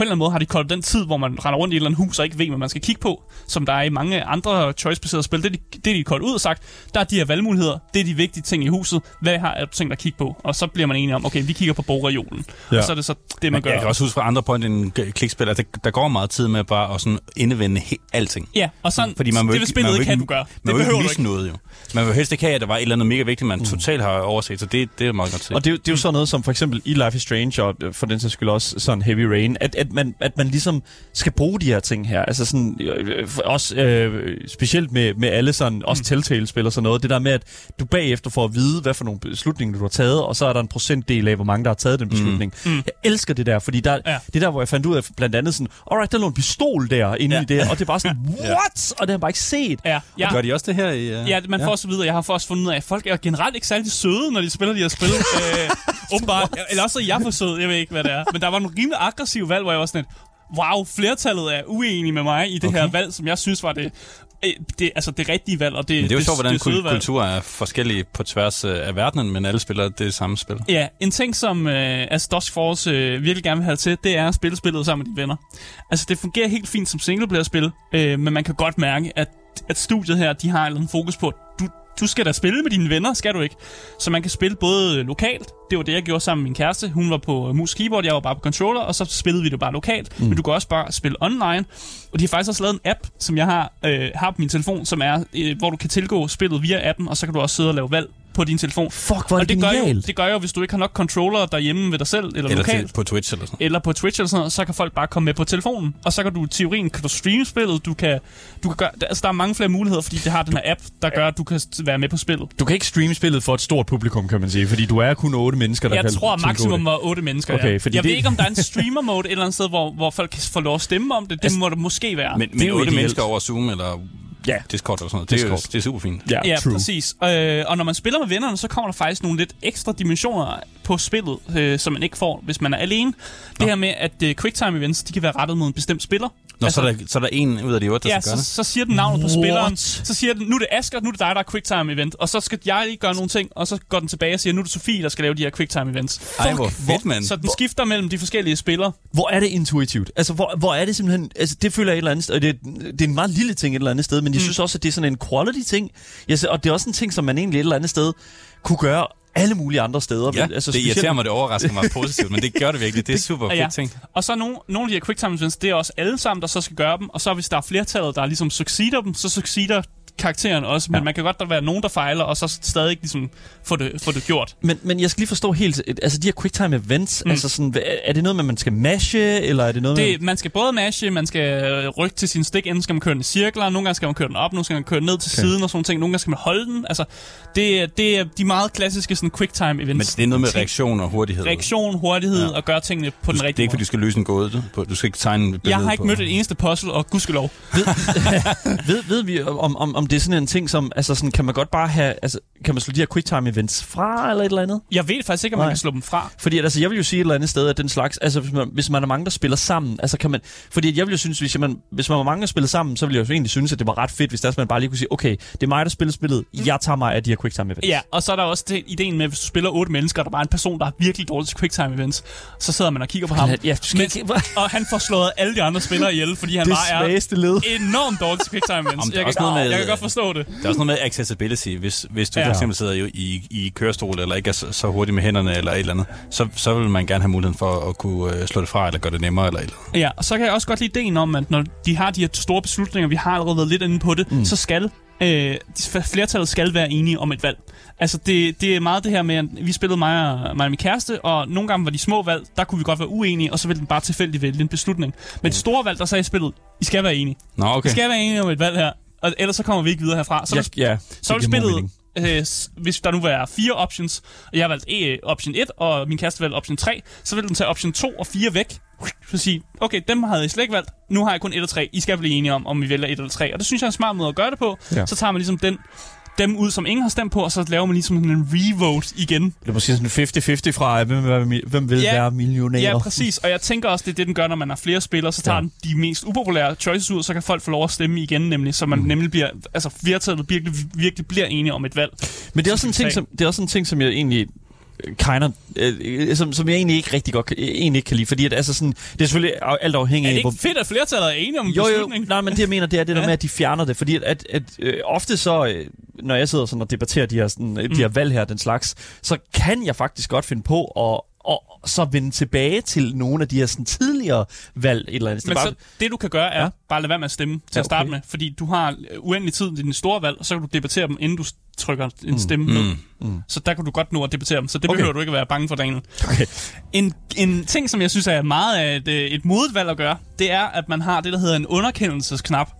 [0.00, 1.88] eller anden måde har de koldt den tid, hvor man render rundt i et eller
[1.88, 4.22] andet hus og ikke ved, hvad man skal kigge på, som der er i mange
[4.22, 5.42] andre choice-baserede spil.
[5.42, 6.62] Det er de, det er de koldt ud og sagt,
[6.94, 9.66] der er de her valgmuligheder, det er de vigtige ting i huset, hvad har du
[9.66, 10.36] tænkt at kigge på?
[10.44, 12.44] Og så bliver man enige om, okay, vi kigger på bogreolen.
[12.72, 12.78] Ja.
[12.78, 13.70] Og så er det så det, man Men gør.
[13.70, 16.48] jeg kan også huske fra andre point end klikspil, at der, der går meget tid
[16.48, 18.48] med bare at sådan indevende he- alting.
[18.54, 20.42] Ja, og sådan, Fordi man det vil spillet ikke have, du gør.
[20.42, 21.22] Det Man vil behøver ikke du misse ikke.
[21.32, 21.54] noget jo.
[21.94, 24.02] Man vil helst ikke have, at der var et eller andet mega vigtigt, man totalt
[24.02, 25.56] har overset, så det, det er meget godt set.
[25.56, 27.22] Og det, er jo- det er jo sådan noget som for eksempel i Life is
[27.22, 30.36] Strange, og øh, for den sags skyld også sådan Heavy Rain, at, at, man, at
[30.36, 32.22] man ligesom skal bruge de her ting her.
[32.22, 36.82] Altså sådan, øh, øh, også øh, specielt med, med alle sådan, også Telltale-spil og sådan
[36.82, 37.42] noget, det der med, at
[37.80, 40.52] du bagefter får at vide, hvad for nogle beslutninger du har taget, og så er
[40.52, 42.54] der en procentdel af, hvor mange der har taget den beslutning.
[42.64, 42.76] Mm.
[42.76, 44.10] Jeg elsker det der, fordi der, ja.
[44.12, 44.18] Ja.
[44.26, 46.34] det er der, hvor jeg fandt ud af blandt andet sådan, alright, der lå en
[46.34, 47.42] pistol der inde ja.
[47.42, 48.92] i det, og det er bare sådan, what?
[48.98, 49.80] Og det har jeg bare ikke set.
[49.84, 50.32] Ja, ja.
[50.32, 51.22] Gør de også det her i...
[51.22, 51.30] Uh...
[51.30, 52.04] Ja, man får også videre.
[52.06, 54.50] Jeg har også fundet ud af, at folk er generelt ikke særlig søde, når de
[54.50, 55.08] spiller de her spil.
[55.38, 55.70] øh,
[56.14, 56.58] åbenbart.
[56.70, 58.24] Eller også er jeg for sød, jeg ved ikke, hvad det er.
[58.32, 60.06] Men der var nogle rimelig aggressive valg, hvor jeg var sådan et,
[60.58, 62.78] wow, flertallet er uenige med mig i det okay.
[62.78, 63.92] her valg, som jeg synes var det
[64.44, 66.52] øh, det, altså det rigtige valg, og det, Men det er jo det, sjovt, hvordan
[66.52, 70.56] det kulturer er forskellige på tværs øh, af verdenen, men alle spiller det samme spil.
[70.68, 74.16] Ja, en ting, som øh, altså Dusk Force øh, virkelig gerne vil have til, det
[74.16, 75.36] er at spille spillet sammen med dine venner.
[75.90, 79.28] Altså, det fungerer helt fint som singleplayer-spil, øh, men man kan godt mærke, at,
[79.68, 81.32] at studiet her, de har en fokus på,
[82.00, 83.56] du, skal da spille med dine venner, skal du ikke?
[83.98, 86.88] Så man kan spille både lokalt, det var det, jeg gjorde sammen med min kæreste.
[86.88, 89.48] Hun var på øh, mus keyboard, jeg var bare på controller, og så spillede vi
[89.48, 90.20] det bare lokalt.
[90.20, 90.26] Mm.
[90.26, 91.64] Men du kan også bare spille online.
[92.12, 94.48] Og de har faktisk også lavet en app, som jeg har, øh, har på min
[94.48, 97.40] telefon, som er, øh, hvor du kan tilgå spillet via appen, og så kan du
[97.40, 98.90] også sidde og lave valg på din telefon.
[98.90, 100.06] Fuck, hvor er Og det det gør, jo, genialt.
[100.06, 102.56] det gør jo, hvis du ikke har nok controller derhjemme ved dig selv, eller, Eller
[102.56, 104.92] lokalt, til, på Twitch eller sådan eller på Twitch eller sådan noget, så kan folk
[104.94, 105.94] bare komme med på telefonen.
[106.04, 108.18] Og så kan du i teorien kan du streame spillet, du kan,
[108.62, 110.80] du kan gøre, altså der er mange flere muligheder, fordi det har den her app,
[111.02, 112.48] der gør, at du kan være med på spillet.
[112.58, 115.14] Du kan ikke streame spillet for et stort publikum, kan man sige, fordi du er
[115.14, 116.84] kun otte mennesker, der Jeg kan tror tilgå maksimum det.
[116.84, 117.76] var otte mennesker, Okay, ja.
[117.76, 119.92] fordi Jeg det- ved ikke, om der er en streamer-mode et eller andet sted, hvor,
[119.92, 121.38] hvor folk kan få lov at stemme om det.
[121.38, 122.38] Det Altså- må der måske være.
[122.38, 124.00] Men, men otte mennesker over Zoom eller
[124.46, 124.56] Ja.
[124.70, 125.72] Discord eller sådan noget, det er, Discord.
[125.72, 126.22] det er super fint.
[126.30, 126.72] Ja, Ja, true.
[126.72, 127.14] præcis.
[127.24, 130.60] Øh, og når man spiller med vennerne, så kommer der faktisk nogle lidt ekstra dimensioner
[130.84, 133.12] på spillet, øh, som man ikke får, hvis man er alene.
[133.60, 136.28] Det her med, at øh, quicktime events, de kan være rettet mod en bestemt spiller.
[136.60, 138.20] Nå, altså, så, er der, så er der en ud af de otte, der Ja,
[138.20, 138.66] skal gøre så, det.
[138.66, 139.32] så siger den navnet på What?
[139.44, 139.76] spilleren.
[139.76, 142.14] Så siger den, nu er det Asger, nu er det dig, der er quicktime event.
[142.14, 144.52] Og så skal jeg lige gøre nogle ting, og så går den tilbage og siger,
[144.54, 146.20] nu er det Sofie, der skal lave de her quicktime events.
[146.38, 147.24] Ej, hvor fedt, mand.
[147.24, 148.92] Så den skifter mellem de forskellige spillere.
[149.12, 150.10] Hvor er det intuitivt?
[150.16, 151.30] Altså, hvor, hvor er det simpelthen...
[151.36, 152.58] Altså, det føler jeg et eller andet sted, og det,
[152.92, 154.42] det er en meget lille ting et eller andet sted, men jeg Mm.
[154.42, 155.90] synes også, at det er sådan en quality-ting.
[156.28, 158.12] Jeg, ser- og det er også en ting, som man egentlig et eller andet sted
[158.62, 160.30] kunne gøre alle mulige andre steder.
[160.34, 162.80] Ja, Men, altså, det specielt- irriterer mig, det overrasker mig positivt, men det gør det
[162.80, 163.06] virkelig.
[163.06, 163.68] Det er super fedt Ja.
[163.72, 163.92] ting.
[164.14, 166.46] Og så nogle, nogle af de her quicktime events, det er også alle sammen, der
[166.48, 167.08] så skal gøre dem.
[167.10, 169.82] Og så hvis der er flertallet, der ligesom succeeder dem, så succeeder
[170.18, 170.88] karakteren også.
[170.92, 171.04] Men Ja.
[171.04, 173.30] man kan godt der være nogen, der fejler, og så stadig ligesom
[173.64, 174.56] få det, få det gjort.
[174.62, 175.82] Men, men jeg skal lige forstå helt...
[176.02, 177.30] Altså, de her quicktime events, mm.
[177.30, 180.06] altså sådan, er det noget med, man skal mashe, eller er det noget med...
[180.06, 183.00] Det, man skal både mashe, man skal øh, rykke til sin stik, enten skal man
[183.00, 184.84] køre den i cirkler, nogle gange skal man køre den op, nogle gange skal man
[184.84, 185.48] køre den ned til Okay.
[185.48, 186.84] siden og sådan ting, nogle gange skal man holde den.
[186.88, 187.04] Altså,
[187.54, 189.88] det, er- det er de meget klassiske sådan quicktime events.
[189.88, 191.46] Men det er noget med reaktion og hurtighed.
[191.46, 192.56] reaktion, hurtighed Ja.
[192.56, 193.84] og gøre tingene på Du, den det er rigtige ikke, fordi måde.
[193.84, 194.62] du skal løse en gåde.
[194.74, 197.06] på- Du skal ikke tegne et billede Jeg har ikke mødt et eneste puzzle, og
[197.10, 197.50] gudskelov.
[198.86, 200.92] Ved, ved vi, om, om, om det er sådan en ting, som...
[200.96, 202.14] Altså, sådan, kan man godt bare have...
[202.22, 204.80] Altså, kan man slå de her quicktime events fra, eller et eller andet?
[204.92, 205.72] Jeg ved faktisk ikke, om man Nej.
[205.72, 206.30] kan slå dem fra.
[206.38, 208.40] Fordi at, altså, jeg vil jo sige et eller andet sted, at den slags, altså
[208.40, 210.40] hvis man, hvis man er mange, der spiller sammen, altså kan man,
[210.72, 212.96] fordi at jeg vil jo synes, hvis man, hvis man var mange, der spiller sammen,
[212.96, 214.80] så ville jeg jo egentlig synes, at det var ret fedt, hvis der man bare
[214.80, 217.30] lige kunne sige, okay, det er mig, der spiller spillet, jeg tager mig af de
[217.30, 217.88] her quicktime events.
[217.88, 220.24] Ja, og så er der også det, ideen med, hvis du spiller otte mennesker, og
[220.24, 222.24] der bare er en person, der er virkelig dårlig til quicktime events,
[222.58, 224.24] så sidder man og kigger på ham, Ja, du Men- ikke,
[224.56, 227.60] og han får slået alle de andre spillere ihjel, fordi han det bare er led.
[227.80, 228.90] enormt dårlig til quicktime events.
[228.90, 230.46] Jamen, Jeg kan, noget med- jeg kan godt forstå det.
[230.46, 231.68] Der er også noget med accessibility.
[231.68, 232.46] Hvis, hvis du Ja.
[232.46, 235.56] for eksempel sidder jo i, i kørestol, eller ikke er så, så hurtig med hænderne,
[235.56, 238.46] eller et eller andet, så, så vil man gerne have muligheden for at kunne øh,
[238.46, 240.00] slå det fra, eller gøre det nemmere, eller et eller andet.
[240.00, 242.20] Ja, og så kan jeg også godt lide ideen om, at når de har de
[242.20, 244.44] her store beslutninger, vi har allerede været lidt inde på det, mm.
[244.44, 244.90] så skal
[245.22, 245.56] øh,
[246.04, 247.58] flertallet skal være enige om et valg.
[248.00, 250.70] Altså, det, det er meget det her med, at vi spillede mig og, mig og
[250.70, 253.52] min kæreste, og nogle gange var de små valg, der kunne vi godt være uenige,
[253.52, 255.14] og så ville den bare tilfældigt vælge en beslutning.
[255.42, 257.36] Men et store valg, der sagde i spillet, I skal være enige.
[257.56, 257.88] Nå, okay.
[257.88, 260.16] I skal være enige om et valg her, og ellers så kommer vi ikke videre
[260.16, 260.46] herfra.
[260.46, 262.46] Så, Ja, ja, så vil spillet, øh,
[262.82, 266.18] hvis der nu var fire options, og jeg har valgt e, option 1, og min
[266.18, 268.78] kæreste valgte option 3, så vil den tage option 2 og 4 væk.
[269.30, 271.68] Så sige, okay, dem havde jeg slet ikke valgt, nu har jeg kun 1 og
[271.68, 273.52] 3, I skal blive enige om, om vi vælger 1 eller 3.
[273.52, 274.78] Og det synes jeg er en smart måde at gøre det på.
[274.94, 275.06] Ja.
[275.06, 275.78] Så tager man ligesom den,
[276.38, 279.08] dem ud, som ingen har stemt på, og så laver man ligesom sådan en revote
[279.16, 279.44] igen.
[279.44, 282.12] Det er måske sådan 50-50 fra, hvem vil være, mi- hvem vil Ja.
[282.12, 282.80] være millionær.
[282.80, 283.38] Ja, præcis.
[283.38, 285.32] Og jeg tænker også, det er det, den gør, når man har flere spillere.
[285.32, 285.60] Så tager Ja.
[285.60, 288.74] den de mest upopulære choices ud, så kan folk få lov at stemme igen, nemlig.
[288.74, 289.04] Så man mm.
[289.04, 292.10] nemlig bliver, altså flertallet virkelig, virkelig bliver enige om et valg.
[292.54, 294.46] Men det er også en ting, som, det er også en ting, som jeg egentlig
[295.04, 298.06] øh, kind of, øh, som, som jeg egentlig ikke rigtig godt kan- øh, egentlig ikke
[298.08, 300.42] kan lide, fordi at, altså sådan, det er selvfølgelig af- alt afhængigt Er det af,
[300.42, 302.26] hvor, ikke fedt, at flertallet er enige om jo, jo, beslutning?
[302.28, 304.16] nej, men det jeg mener, det er det der med, at de fjerner det, fordi
[304.16, 305.86] at, at, at øh, ofte så, øh,
[306.22, 307.76] når jeg sidder sådan og debatterer de her, sådan, mm.
[307.76, 311.62] de her valg her, den slags, så kan jeg faktisk godt finde på at og
[311.88, 315.46] så vende tilbage til nogle af de her sådan, tidligere valg et eller andet.
[315.46, 316.68] Men Bare- så, det du kan gøre er Ja.
[316.88, 318.10] bare lade være med at stemme til Ja, at starte okay.
[318.10, 320.68] med, fordi du har øh, uendelig tid til dine store valg, og så kan du
[320.72, 321.44] debattere dem, inden du
[321.82, 322.72] trykker en stemme Mm.
[322.72, 322.82] ned.
[323.20, 323.40] Mm.
[323.48, 324.96] Så der kan du godt nå at debattere dem, så det Okay.
[324.96, 326.00] behøver du ikke at være bange for, Daniel.
[326.28, 326.46] Okay.
[326.92, 329.96] En, en ting, som jeg synes er meget af et, øh, et modigt valg at
[329.96, 332.70] gøre, det er, at man har det, der hedder en underkendelsesknap,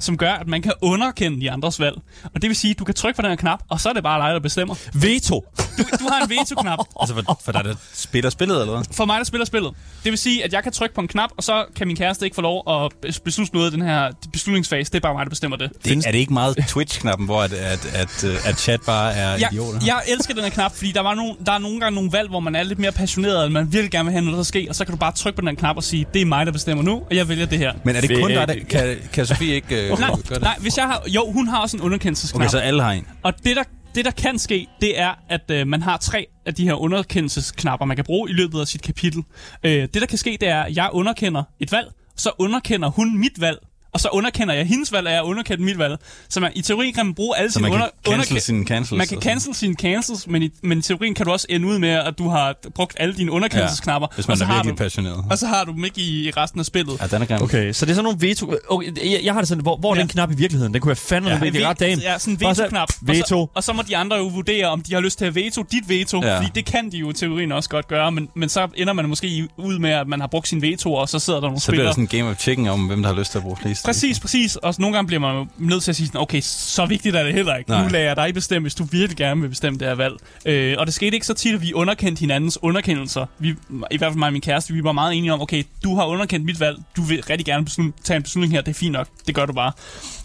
[0.00, 1.96] som gør, at man kan underkende de andres valg.
[2.34, 3.92] Og det vil sige, at du kan trykke på den her knap, og så er
[3.92, 4.74] det bare dig, der bestemmer.
[4.94, 5.44] Veto!
[5.78, 6.78] du, du har en veto-knap.
[7.00, 8.84] Altså, for, for der er der spiller spillet, eller hvad?
[8.92, 9.72] For mig, der spiller spillet.
[10.04, 12.24] Det vil sige, at jeg kan trykke på en knap, og så kan min kæreste
[12.24, 14.92] ikke få lov at beslutte noget af den her beslutningsfase.
[14.92, 15.70] Det er bare mig, der bestemmer det.
[15.84, 19.30] det er det ikke meget Twitch-knappen, hvor at, at, at, øh, at chat bare er
[19.30, 19.78] jeg, idioter?
[19.86, 22.28] jeg elsker den her knap, fordi der, var nogle, der er nogle gange nogle valg,
[22.28, 24.68] hvor man er lidt mere passioneret, og man virkelig gerne vil have noget, der sker,
[24.68, 26.46] og så kan du bare trykke på den her knap og sige, det er mig,
[26.46, 27.72] der bestemmer nu, og jeg vælger det her.
[27.84, 30.42] Men er det kun dig, der, kan, kan Sofie ikke øh, Nej, gøre det?
[30.42, 31.02] nej, hvis jeg har...
[31.08, 32.40] Jo, hun har også en underkendelsesknap.
[32.40, 33.06] Okay, så alle har en.
[33.22, 33.62] Og det der,
[33.94, 37.86] det, der kan ske, det er, at øh, man har tre af de her underkendelsesknapper,
[37.86, 39.24] man kan bruge i løbet af sit kapitel.
[39.64, 43.18] Øh, det, der kan ske, det er, at jeg underkender et valg, så underkender hun
[43.18, 43.58] mit valg,
[43.92, 45.96] og så underkender jeg hendes valg, og jeg underkender mit valg.
[46.28, 48.40] Så man, i teorien kan man bruge alle Så sine man kan under, cancel underke-
[48.40, 48.98] sine cancels.
[48.98, 51.78] Man kan cancel sine cancels, men i, men i teorien kan du også ende ud
[51.78, 54.08] med, at du har brugt alle dine underkendelsesknapper.
[54.14, 55.24] Hvis man og så er har virkelig du, passioneret.
[55.30, 56.96] Og så har du dem ikke i, i resten af spillet.
[57.00, 57.42] Ja, den er grim.
[57.42, 58.54] Okay, så det er sådan nogle veto...
[58.68, 60.00] Okay, jeg, jeg har det sådan, hvor, hvor er Ja.
[60.00, 60.74] den knap i virkeligheden?
[60.74, 61.98] Den kunne jeg fandme ja, Det det er ret dagen.
[61.98, 62.88] Ja, sådan en så- veto-knap.
[63.02, 63.40] Veto.
[63.40, 65.34] Og så, og så må de andre jo vurdere, om de har lyst til at
[65.34, 66.20] veto dit veto.
[66.22, 66.28] Ja.
[66.28, 66.36] Ja.
[66.38, 68.12] Fordi det kan de jo i teorien også godt gøre.
[68.12, 70.94] Men, men så ender man måske i- ud med, at man har brugt sin veto,
[70.94, 71.86] og så sidder der nogle Så bliver spillere.
[71.86, 73.79] det sådan en game of chicken om, hvem der har lyst til at bruge flest.
[73.84, 74.56] Præcis, præcis.
[74.56, 77.22] Og så nogle gange bliver man nødt til at sige sådan, okay, så vigtigt er
[77.22, 77.70] det heller ikke.
[77.70, 77.82] Nej.
[77.82, 80.14] Nu lader jeg dig bestemme, hvis du virkelig gerne vil bestemme det her valg.
[80.46, 83.26] Øh, og det skete ikke så tit, at vi underkendte hinandens underkendelser.
[83.38, 83.48] Vi,
[83.90, 86.06] I hvert fald mig og min kæreste, vi var meget enige om, okay, du har
[86.06, 88.92] underkendt mit valg, du vil rigtig gerne beslut, tage en beslutning her, det er fint
[88.92, 89.72] nok, det gør du bare.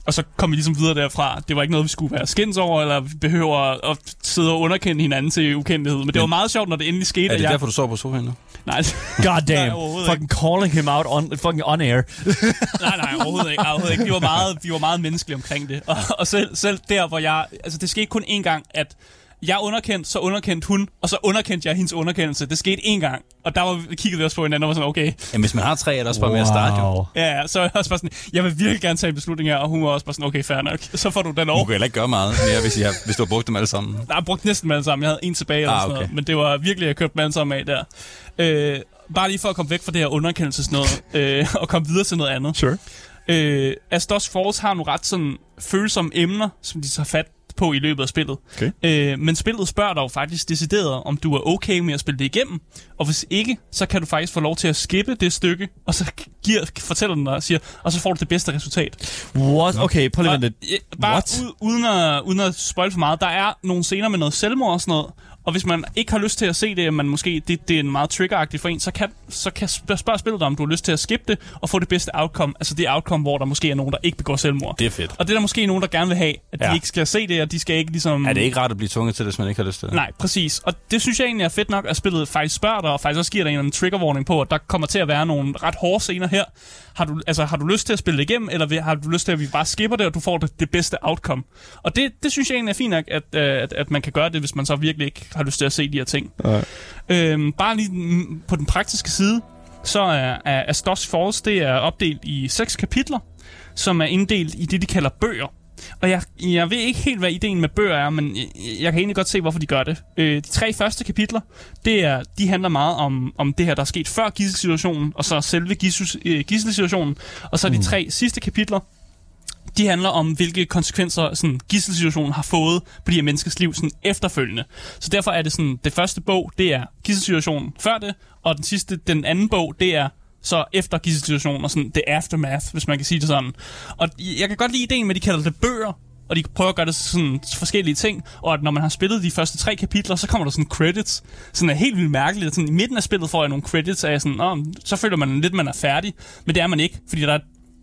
[0.06, 1.42] Og så kom vi ligesom videre derfra.
[1.48, 3.58] Det var ikke noget, vi skulle være skændes over, eller vi behøver
[3.92, 6.00] at sidde og underkende hinanden til ukendelighed.
[6.00, 7.52] Men det var meget sjovt, når det endelig skete, Er det jeg...
[7.52, 8.34] derfor, du sover på sofaen nu?
[8.66, 8.82] Nej,
[9.18, 9.74] God Nej, damn.
[9.74, 12.02] overhovedet fucking calling him out on, fucking on air.
[12.82, 13.64] Nej, nej, overhovedet ikke.
[13.64, 14.04] Overhovedet ikke.
[14.04, 15.82] Vi, var meget, vi var meget menneskelige omkring det.
[15.88, 17.46] Og, og selv, selv der, hvor jeg...
[17.64, 18.96] Altså, det skete kun én gang, at
[19.48, 22.46] jeg underkendt, så underkendt hun, og så underkendte jeg hendes underkendelse.
[22.46, 23.22] Det skete én gang.
[23.46, 25.64] Og der var, kiggede vi også på hinanden og var sådan, okay, Jamen, hvis man
[25.64, 27.06] har tre, er det også bare med at starte, jo.
[27.16, 29.50] ja, ja, så er jeg også bare sådan, jeg vil virkelig gerne tage en beslutning
[29.50, 30.80] her, og hun var også bare sådan, okay, fair nok.
[30.94, 31.66] Så får du den Du over.
[31.66, 33.94] kan heller ikke gøre meget mere, hvis, jeg, hvis du har brugt dem alle sammen.
[34.08, 35.04] Nej, jeg brugte næsten dem alle sammen.
[35.04, 36.02] Jeg havde en tilbage eller Ah, sådan okay.
[36.02, 36.14] noget.
[36.16, 37.84] Men det var virkelig, jeg købte dem alle sammen af der.
[38.38, 38.80] Øh,
[39.16, 40.82] bare lige for at komme væk fra det her underkendelsesnød,
[41.14, 42.58] øh, og komme videre til noget andet.
[42.58, 42.78] Sure.
[43.28, 47.26] Øh, Astos Falls har nogle ret sådan følsomme emner, som de tager fat
[47.58, 48.38] på i løbet af spillet.
[48.56, 48.72] Okay.
[48.84, 52.20] Øh, men spillet spørger dig jo faktisk decideret, om du er okay med at spille
[52.20, 52.62] det igennem.
[53.00, 55.96] Og hvis ikke, så kan du faktisk få lov til at skippe det stykke, og
[55.96, 56.12] så
[56.46, 59.30] giver, fortæller den dig og siger, og så får du det bedste resultat.
[59.36, 59.80] What?
[59.80, 61.42] Okay, prøv lige at øh, bare What?
[61.44, 64.74] ud, uden, at, uden at spoil for meget, der er nogle scener med noget selvmord
[64.74, 65.12] og sådan noget,
[65.46, 67.80] og hvis man ikke har lyst til at se det, man måske det, det er
[67.80, 70.66] en meget triggeragtigt for en, så kan, så kan sp- spørge spillet dig, om du
[70.66, 72.54] har lyst til at skippe det, og få det bedste outcome.
[72.60, 74.78] Altså det outcome, hvor der måske er nogen, der ikke begår selvmord.
[74.80, 75.12] Det er fedt.
[75.18, 76.70] Og det er der måske nogen, der gerne vil have, at ja.
[76.70, 78.26] De ikke skal se det, og de skal ikke ligesom...
[78.26, 79.88] Er det ikke rart at blive tvunget til det, hvis man ikke har lyst til
[79.88, 79.96] det?
[79.96, 80.60] Nej, præcis.
[80.60, 83.20] Og det synes jeg egentlig er fedt nok, at spillet faktisk spørger dig, og faktisk
[83.20, 85.26] også giver dig en eller anden trigger warning på, at der kommer til at være
[85.26, 86.44] nogle ret hårde scener her.
[86.96, 89.26] Har du, altså, har du lyst til at spille det igennem, eller har du lyst
[89.26, 91.44] til, at vi bare skipper det, og du får det, det bedste outcome?
[91.84, 94.12] Og det, det synes jeg egentlig er fint nok, at, øh, at, at man kan
[94.12, 96.32] gøre det, hvis man så virkelig ikke har lyst til at se de her ting.
[96.44, 96.66] Nej.
[97.10, 99.42] Øhm, bare lige mm, på den praktiske side,
[99.84, 103.20] så er, er Astos Falls, det er opdelt i seks kapitler,
[103.76, 105.48] som er inddelt i det, de kalder bøger.
[106.02, 108.46] Og jeg, jeg ved ikke helt, hvad ideen med bøger er, men jeg,
[108.80, 110.04] jeg kan egentlig godt se, hvorfor de gør det.
[110.18, 111.40] Øh, de tre første kapitler,
[111.86, 115.26] det er, de handler meget om, om det her, der er sket før gisselsituationen, og
[115.26, 117.18] så selve gissels, øh, gisselsituationen.
[117.52, 118.80] Og så er de tre sidste kapitler,
[119.78, 123.92] de handler om, hvilke konsekvenser sådan, gisselsituationen har fået på de her menneskers liv sådan,
[124.04, 124.64] efterfølgende.
[125.00, 128.64] Så derfor er det sådan, det første bog, det er gisselsituationen før det, og den
[128.64, 130.10] sidste, den anden bog, det er
[130.42, 133.52] så efter gisselsituationen og sådan the aftermath, hvis man kan sige det sådan.
[133.98, 136.70] Og jeg kan godt lide ideen med, at de kalder det bøger, og de prøver
[136.70, 139.76] at gøre det sådan forskellige ting, og at når man har spillet de første tre
[139.76, 141.24] kapitler, så kommer der sådan credits.
[141.54, 142.56] Sådan er helt vildt mærkeligt.
[142.56, 145.42] Sådan, I midten af spillet får jeg nogle credits af sådan, Nå, så føler man
[145.42, 146.14] lidt, man er færdig,
[146.46, 147.40] men det er man ikke, fordi der er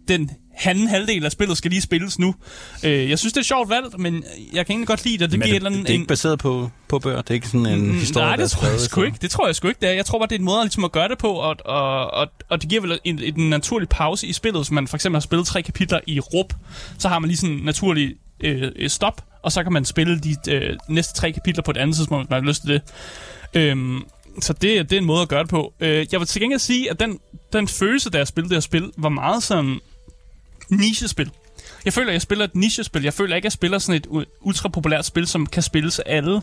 [0.09, 0.31] den
[0.65, 2.35] anden halvdel af spillet skal lige spilles nu.
[2.85, 5.31] Øh, jeg synes, det er et sjovt valg, men jeg kan egentlig godt lide det.
[5.31, 5.81] Det Men giver er det, andet...
[5.83, 7.23] det er ikke baseret på, på bøger?
[7.23, 9.19] Det er ikke sådan en Mm, historie, Nej, der det tror jeg sgu ikke.
[9.23, 9.93] Det tror jeg sgu ikke, det er.
[9.93, 12.27] Jeg tror bare, det er en måde ligesom at gøre det på, og, og, og,
[12.51, 14.61] og det giver vel en, en naturlig pause i spillet.
[14.61, 16.55] Hvis man for eksempel har spillet tre kapitler i rup,
[16.99, 20.37] så har man lige sådan en naturlig øh, stop, og så kan man spille de
[20.53, 22.83] øh, næste tre kapitler på et andet tidspunkt, hvis man har lyst til det.
[23.55, 24.03] Øhm,
[24.41, 25.73] så det, det er en måde at gøre det på.
[25.81, 27.19] Øh, jeg vil til gengæld sige, at den,
[27.53, 29.79] den følelse, da jeg spillede det her spil, var meget sådan
[30.73, 31.31] nichespil.
[31.85, 33.03] Jeg føler, at jeg spiller et nichespil.
[33.03, 36.17] Jeg føler ikke, at jeg spiller sådan et ultra populært spil, som kan spilles af
[36.17, 36.43] alle.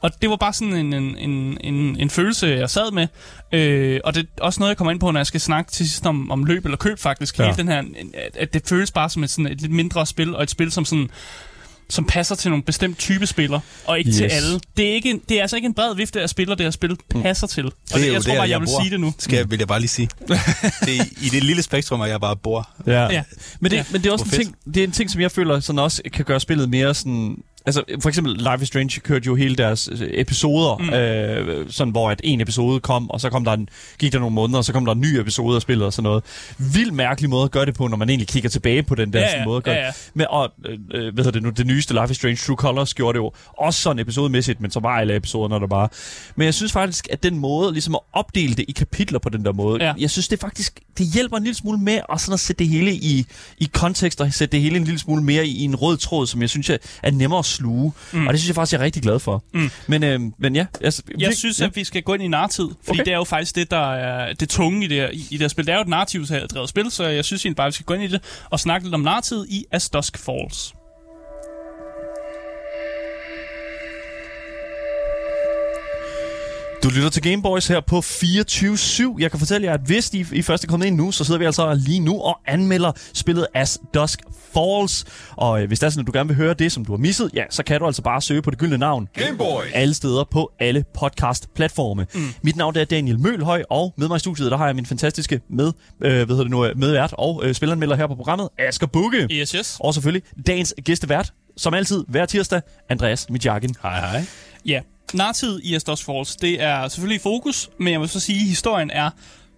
[0.00, 3.06] Og det var bare sådan en, en, en, en, en følelse, jeg sad med.
[3.52, 5.88] Øh, og det er også noget, jeg kommer ind på, når jeg skal snakke til
[5.88, 7.38] sidst om, om løb eller køb faktisk.
[7.38, 7.44] Ja.
[7.44, 7.50] Ja.
[7.50, 7.82] Hele den her,
[8.14, 10.72] at, at det føles bare som et, sådan et lidt mindre spil, og et spil,
[10.72, 11.10] som sådan
[11.90, 14.16] som passer til nogle bestemt type spillere, og ikke yes.
[14.16, 14.60] til alle.
[14.76, 16.96] Det er, ikke, det er altså ikke en bred vifte af spillere, det her spil
[17.22, 17.64] passer til.
[17.66, 18.82] Og det, jo jeg tror bare, jeg, vil bor.
[18.82, 19.14] sige det nu.
[19.18, 20.08] Skal jeg, vil jeg bare lige sige.
[20.86, 22.68] det er, I det lille spektrum, at jeg bare bor.
[22.86, 23.02] Ja.
[23.12, 23.22] Ja.
[23.60, 23.84] Men, det, Ja.
[23.90, 26.02] men det er også en ting, det er en ting, som jeg føler sådan også
[26.12, 29.88] kan gøre spillet mere sådan Altså, for eksempel Life is Strange kørte jo hele deres
[29.92, 30.90] øh, episoder, mm.
[30.90, 34.34] øh, sådan hvor at en episode kom, og så kom der en, gik der nogle
[34.34, 36.24] måneder, og så kom der en ny episode af spillet og sådan noget.
[36.74, 39.20] Vild mærkelig måde at gøre det på, når man egentlig kigger tilbage på den der
[39.20, 39.92] Ja, sådan ja, måde at gøre ja, ja.
[40.14, 42.94] Men, og, øh, øh, hvad hedder det nu, det nyeste Life is Strange True Colors
[42.94, 45.88] gjorde det jo også sådan episodemæssigt, men så var alle episoderne der bare.
[46.36, 49.44] Men jeg synes faktisk, at den måde, ligesom at opdele det i kapitler på den
[49.44, 49.92] der måde, Ja.
[49.98, 52.68] jeg synes det faktisk, det hjælper en lille smule med at, sådan at sætte det
[52.68, 53.26] hele i,
[53.58, 56.26] i kontekst, og sætte det hele en lille smule mere i, i en rød tråd,
[56.26, 57.92] som jeg synes er, er nemmere at sluge.
[58.12, 58.26] Mm.
[58.26, 59.44] Og det synes jeg faktisk, jeg er rigtig glad for.
[59.54, 59.70] Mm.
[59.86, 61.64] Men, øh, men ja, altså, Jeg vir- synes, ja.
[61.64, 63.04] at vi skal gå ind i narrativ, fordi Okay.
[63.04, 65.40] det er jo faktisk det, der er det tunge i det her, i, i det
[65.40, 65.66] her spil.
[65.66, 67.94] Det er jo et narrativdrevet spil, så jeg synes egentlig bare, at vi skal gå
[67.94, 70.74] ind i det og snakke lidt om narrativ i As Dusk Falls.
[76.84, 79.16] Du lytter til Gameboys her på 24-7.
[79.18, 81.38] Jeg kan fortælle jer, at hvis I, I først er kommet ind nu, så sidder
[81.38, 84.20] vi altså lige nu og anmelder spillet As Dusk
[84.54, 85.04] Falls.
[85.36, 86.96] Og øh, hvis det er sådan, at du gerne vil høre det, som du har
[86.98, 89.08] misset, ja, så kan du altså bare søge på det gyldne navn.
[89.14, 89.70] Gameboys.
[89.74, 92.06] Alle steder på alle podcast-platforme.
[92.14, 92.34] Mm.
[92.42, 95.40] Mit navn er Daniel Mølhøj, og med mig i studiet, der har jeg min fantastiske
[95.50, 98.86] med, øh, hvad hedder det nu, øh, medvært og øh, spilleranmelder her på programmet, Asger
[98.86, 99.28] Bukke.
[99.30, 99.76] Yes, yes.
[99.80, 103.74] Og selvfølgelig dagens gæstevært, som altid hver tirsdag, Andreas Mitjakin.
[103.82, 104.24] Hej, hej.
[104.66, 104.80] Ja,
[105.14, 108.48] narrativet i As Dusk Falls, det er selvfølgelig fokus, men jeg vil så sige, at
[108.48, 109.10] historien er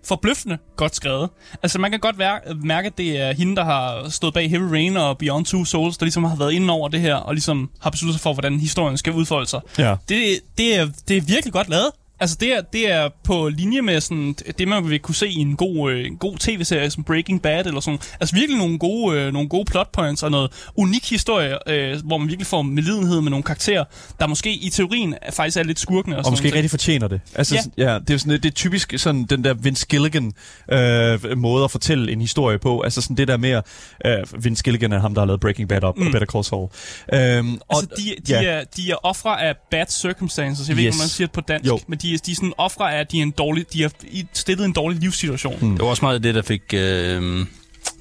[0.04, 1.30] forbløffende godt skrevet.
[1.62, 4.70] Altså man kan godt være, mærke, at det er hende, der har stået bag Heavy
[4.70, 7.70] Rain og Beyond Two Souls, der ligesom har været inde over det her, og ligesom
[7.80, 9.60] har besluttet sig for, hvordan historien skal udfolde sig.
[9.78, 9.96] Ja.
[10.08, 11.90] Det, det, er, det er virkelig godt lavet.
[12.20, 15.34] Altså det er, det er på linje med sådan, det, man vil kunne se i
[15.36, 17.98] en god, øh, en god tv-serie som Breaking Bad eller sådan.
[18.20, 22.18] Altså virkelig nogle gode, øh, nogle gode plot points og noget unik historie, øh, hvor
[22.18, 23.84] man virkelig får medlidenhed med nogle karakterer,
[24.20, 26.16] der måske i teorien er, faktisk er lidt skurkende.
[26.16, 27.20] Og, Og måske ikke rigtig fortjener det.
[27.34, 27.92] Altså, Ja.
[27.92, 27.98] ja.
[27.98, 30.32] det er sådan, det er typisk sådan den der Vince Gilligan
[30.72, 32.80] øh, måde at fortælle en historie på.
[32.80, 33.60] Altså sådan det der med,
[34.06, 36.06] øh, Vince Gilligan er ham, der har lavet Breaking Bad op mm.
[36.06, 36.68] og Better Call Saul.
[37.12, 38.44] Øhm, og, Altså, de, de, ja.
[38.44, 40.68] er, de er ofre af bad circumstances.
[40.68, 40.84] Jeg ved.
[40.84, 40.86] Yes.
[40.86, 41.66] ikke, om man siger det på dansk.
[41.66, 41.78] Jo.
[41.88, 44.26] Men de, de, de sådan ofre er, at de er, en dårlig, de er i-
[44.32, 45.58] stillet en dårlig livssituation.
[45.60, 45.70] Mm.
[45.70, 47.46] Det var også meget det, der fik øh,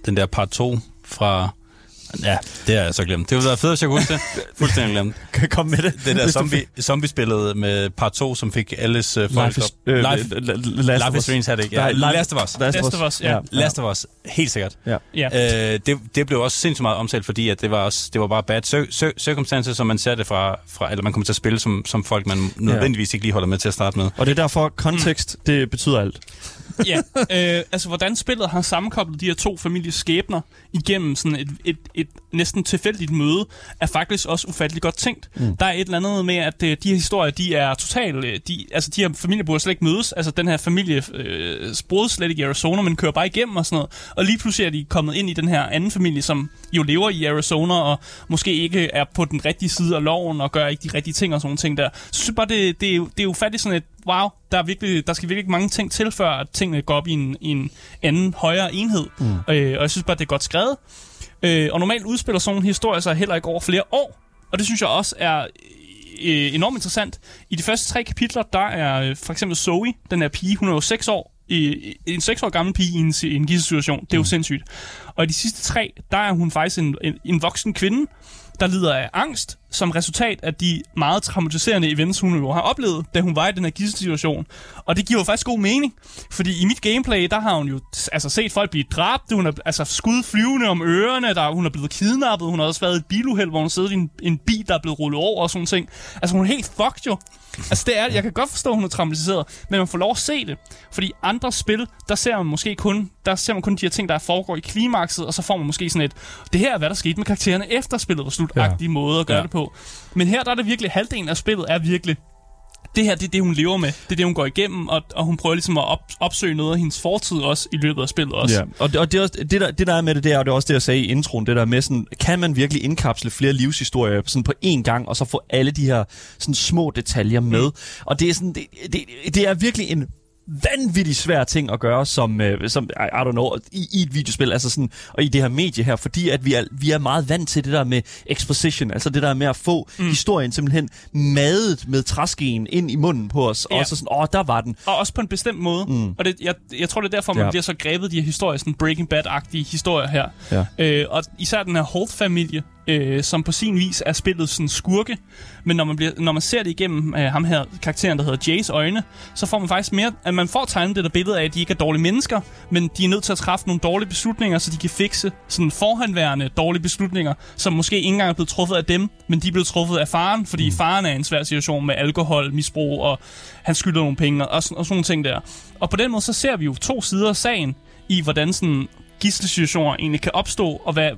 [0.05, 1.49] den der part 2 fra...
[2.23, 2.37] Ja,
[2.67, 3.29] det har jeg så glemt.
[3.29, 4.21] Det ville være fedt, hvis jeg kunne huske det.
[4.57, 5.15] Fuldstændig glemt.
[5.33, 5.93] kan komme med det.
[6.05, 9.73] Det der du zombie, zombie-spillet med part 2, som fik alles øh, folk Life is,
[9.85, 11.75] øh, Life, Life, Life is Strange havde det ikke.
[11.75, 12.59] Ja, Nej, Last of Us.
[12.59, 13.39] Last, Last of Us, ja.
[13.51, 14.75] Last of Us, helt sikkert.
[14.85, 14.97] Ja.
[15.15, 15.73] Ja.
[15.73, 18.27] Øh, det, det blev også sindssygt meget omtalt, fordi at det var også det var
[18.27, 21.31] bare bad cir- cir- circumstances, som man ser det fra, fra, eller man kommer til
[21.31, 24.09] at spille som, som folk, man nødvendigvis ikke lige holder med til at starte med.
[24.17, 26.19] Og det er derfor, kontekst, det betyder alt.
[26.85, 30.41] ja, øh, altså hvordan spillet har sammenkoblet de her to families skæbner
[30.73, 33.45] igennem sådan et, et, et næsten tilfældigt møde,
[33.81, 35.29] er faktisk også ufattelig godt tænkt.
[35.35, 35.57] Mm.
[35.57, 38.25] Der er et eller andet med, at øh, de her historier, de er totalt...
[38.25, 40.11] øh, De, altså de her familier burde slet ikke mødes.
[40.11, 43.65] Altså den her familie øh, sprode slet ikke i Arizona, men kører bare igennem og
[43.65, 43.91] sådan noget.
[44.15, 47.09] Og lige pludselig er de kommet ind i den her anden familie, som jo lever
[47.09, 50.89] i Arizona, og måske ikke er på den rigtige side af loven, og gør ikke
[50.89, 51.89] de rigtige ting og sådan nogle ting der.
[51.93, 54.63] Så jeg synes bare, det, det, er, jo- det er sådan et, wow, der, er
[54.63, 57.49] virkelig, der skal virkelig mange ting til, før at tingene går op i en, i
[57.51, 57.71] en
[58.03, 59.05] anden, højere enhed.
[59.19, 59.25] Mm.
[59.53, 60.77] Øh, og jeg synes bare, det er godt skrevet.
[61.43, 64.19] Øh, og normalt udspiller sådan en historie sig heller ikke over flere år.
[64.51, 65.47] Og det synes jeg også er
[66.21, 67.19] øh, enormt interessant.
[67.49, 70.69] I de første tre kapitler, der er øh, for eksempel Zoe, den her pige, hun
[70.69, 73.99] er jo 6 år, i, en 6 år gammel pige i en, i en gisselsituation.
[73.99, 74.63] Det er jo sindssygt.
[75.15, 78.11] Og i de sidste tre, der er hun faktisk en, en, en voksen kvinde,
[78.59, 83.05] der lider af angst, som resultat af de meget traumatiserende events, hun jo har oplevet,
[83.13, 84.45] da hun var i den her gisselsituation.
[84.85, 85.93] Og det giver jo faktisk god mening,
[86.31, 87.79] fordi i mit gameplay, der har hun jo
[88.11, 91.69] altså, set folk blive dræbt, hun har altså, skud flyvende om ørerne, der, hun er
[91.69, 94.37] blevet kidnappet, hun har også været i et biluheld, hvor hun sidder i en, en
[94.37, 95.89] bil, der er blevet rullet over og sådan ting.
[96.21, 97.17] Altså hun er helt fucked jo.
[97.57, 100.11] Altså det er, jeg kan godt forstå, at hun er traumatiseret, men man får lov
[100.11, 100.57] at se det.
[100.91, 104.09] Fordi andre spil, der ser man måske kun, der ser man kun de her ting,
[104.09, 106.13] der foregår i klimakset, og så får man måske sådan et,
[106.53, 108.87] det her er, hvad der skete med karaktererne efter spillet var slut, ja.
[108.87, 109.43] måde at gøre ja.
[109.43, 109.64] det på.
[110.13, 112.17] Men her der er det virkelig, halvdelen af spillet er virkelig,
[112.95, 113.87] det her, det er det, hun lever med.
[113.87, 116.73] Det er det, hun går igennem, og, og hun prøver ligesom at op, opsøge noget
[116.73, 118.55] af hendes fortid også i løbet af spillet også.
[118.55, 120.37] Ja, og, det, og det, er også, det, der, det der er med det der,
[120.39, 122.55] og det er også det, jeg sagde i introen, det der med sådan, kan man
[122.55, 126.03] virkelig indkapsle flere livshistorier sådan på én gang, og så få alle de her
[126.39, 127.65] sådan små detaljer med.
[127.65, 128.03] Mm.
[128.05, 130.07] Og det er sådan, det, det, det er virkelig en
[130.47, 134.13] vanvittig svær ting at gøre som, øh, som I, I don't know, i, i et
[134.13, 136.97] videospil, altså sådan, og i det her medie her, fordi at vi er, vi er
[136.97, 140.07] meget vant til det der med exposition, altså det der med at få mm.
[140.09, 143.79] historien simpelthen madet med træskeen ind i munden på os, Ja.
[143.79, 144.75] og så sådan, åh, der var den.
[144.85, 145.85] Og også på en bestemt måde.
[145.87, 146.09] Mm.
[146.17, 147.49] Og det, jeg, jeg tror, det er derfor, man ja.
[147.51, 150.27] bliver så grebet de her historier, sådan Breaking Bad-agtige historier her.
[150.51, 150.65] Ja.
[150.77, 155.17] Øh, og især den her Holt-familie, øh, som på sin vis er spillet sådan skurke.
[155.63, 158.51] Men når man, bliver, når man ser det igennem øh, ham her, karakteren, der hedder
[158.53, 159.03] Jays øjne,
[159.35, 161.59] så får man faktisk mere, at man får tegnet det der billede af, at de
[161.59, 164.71] ikke er dårlige mennesker, men de er nødt til at træffe nogle dårlige beslutninger, så
[164.71, 168.85] de kan fikse sådan forhandværende dårlige beslutninger, som måske ikke engang er blevet truffet af
[168.85, 170.75] dem, men de er blevet truffet af faren, fordi mm.
[170.75, 173.19] faren er i en svær situation med alkohol, misbrug, og
[173.63, 175.39] han skylder nogle penge, og, sådan- og sådan nogle ting der.
[175.79, 177.75] Og på den måde, så ser vi jo to sider af sagen,
[178.09, 178.87] i hvordan sådan
[179.19, 181.11] gisselsituationer egentlig kan opstå, og hvad,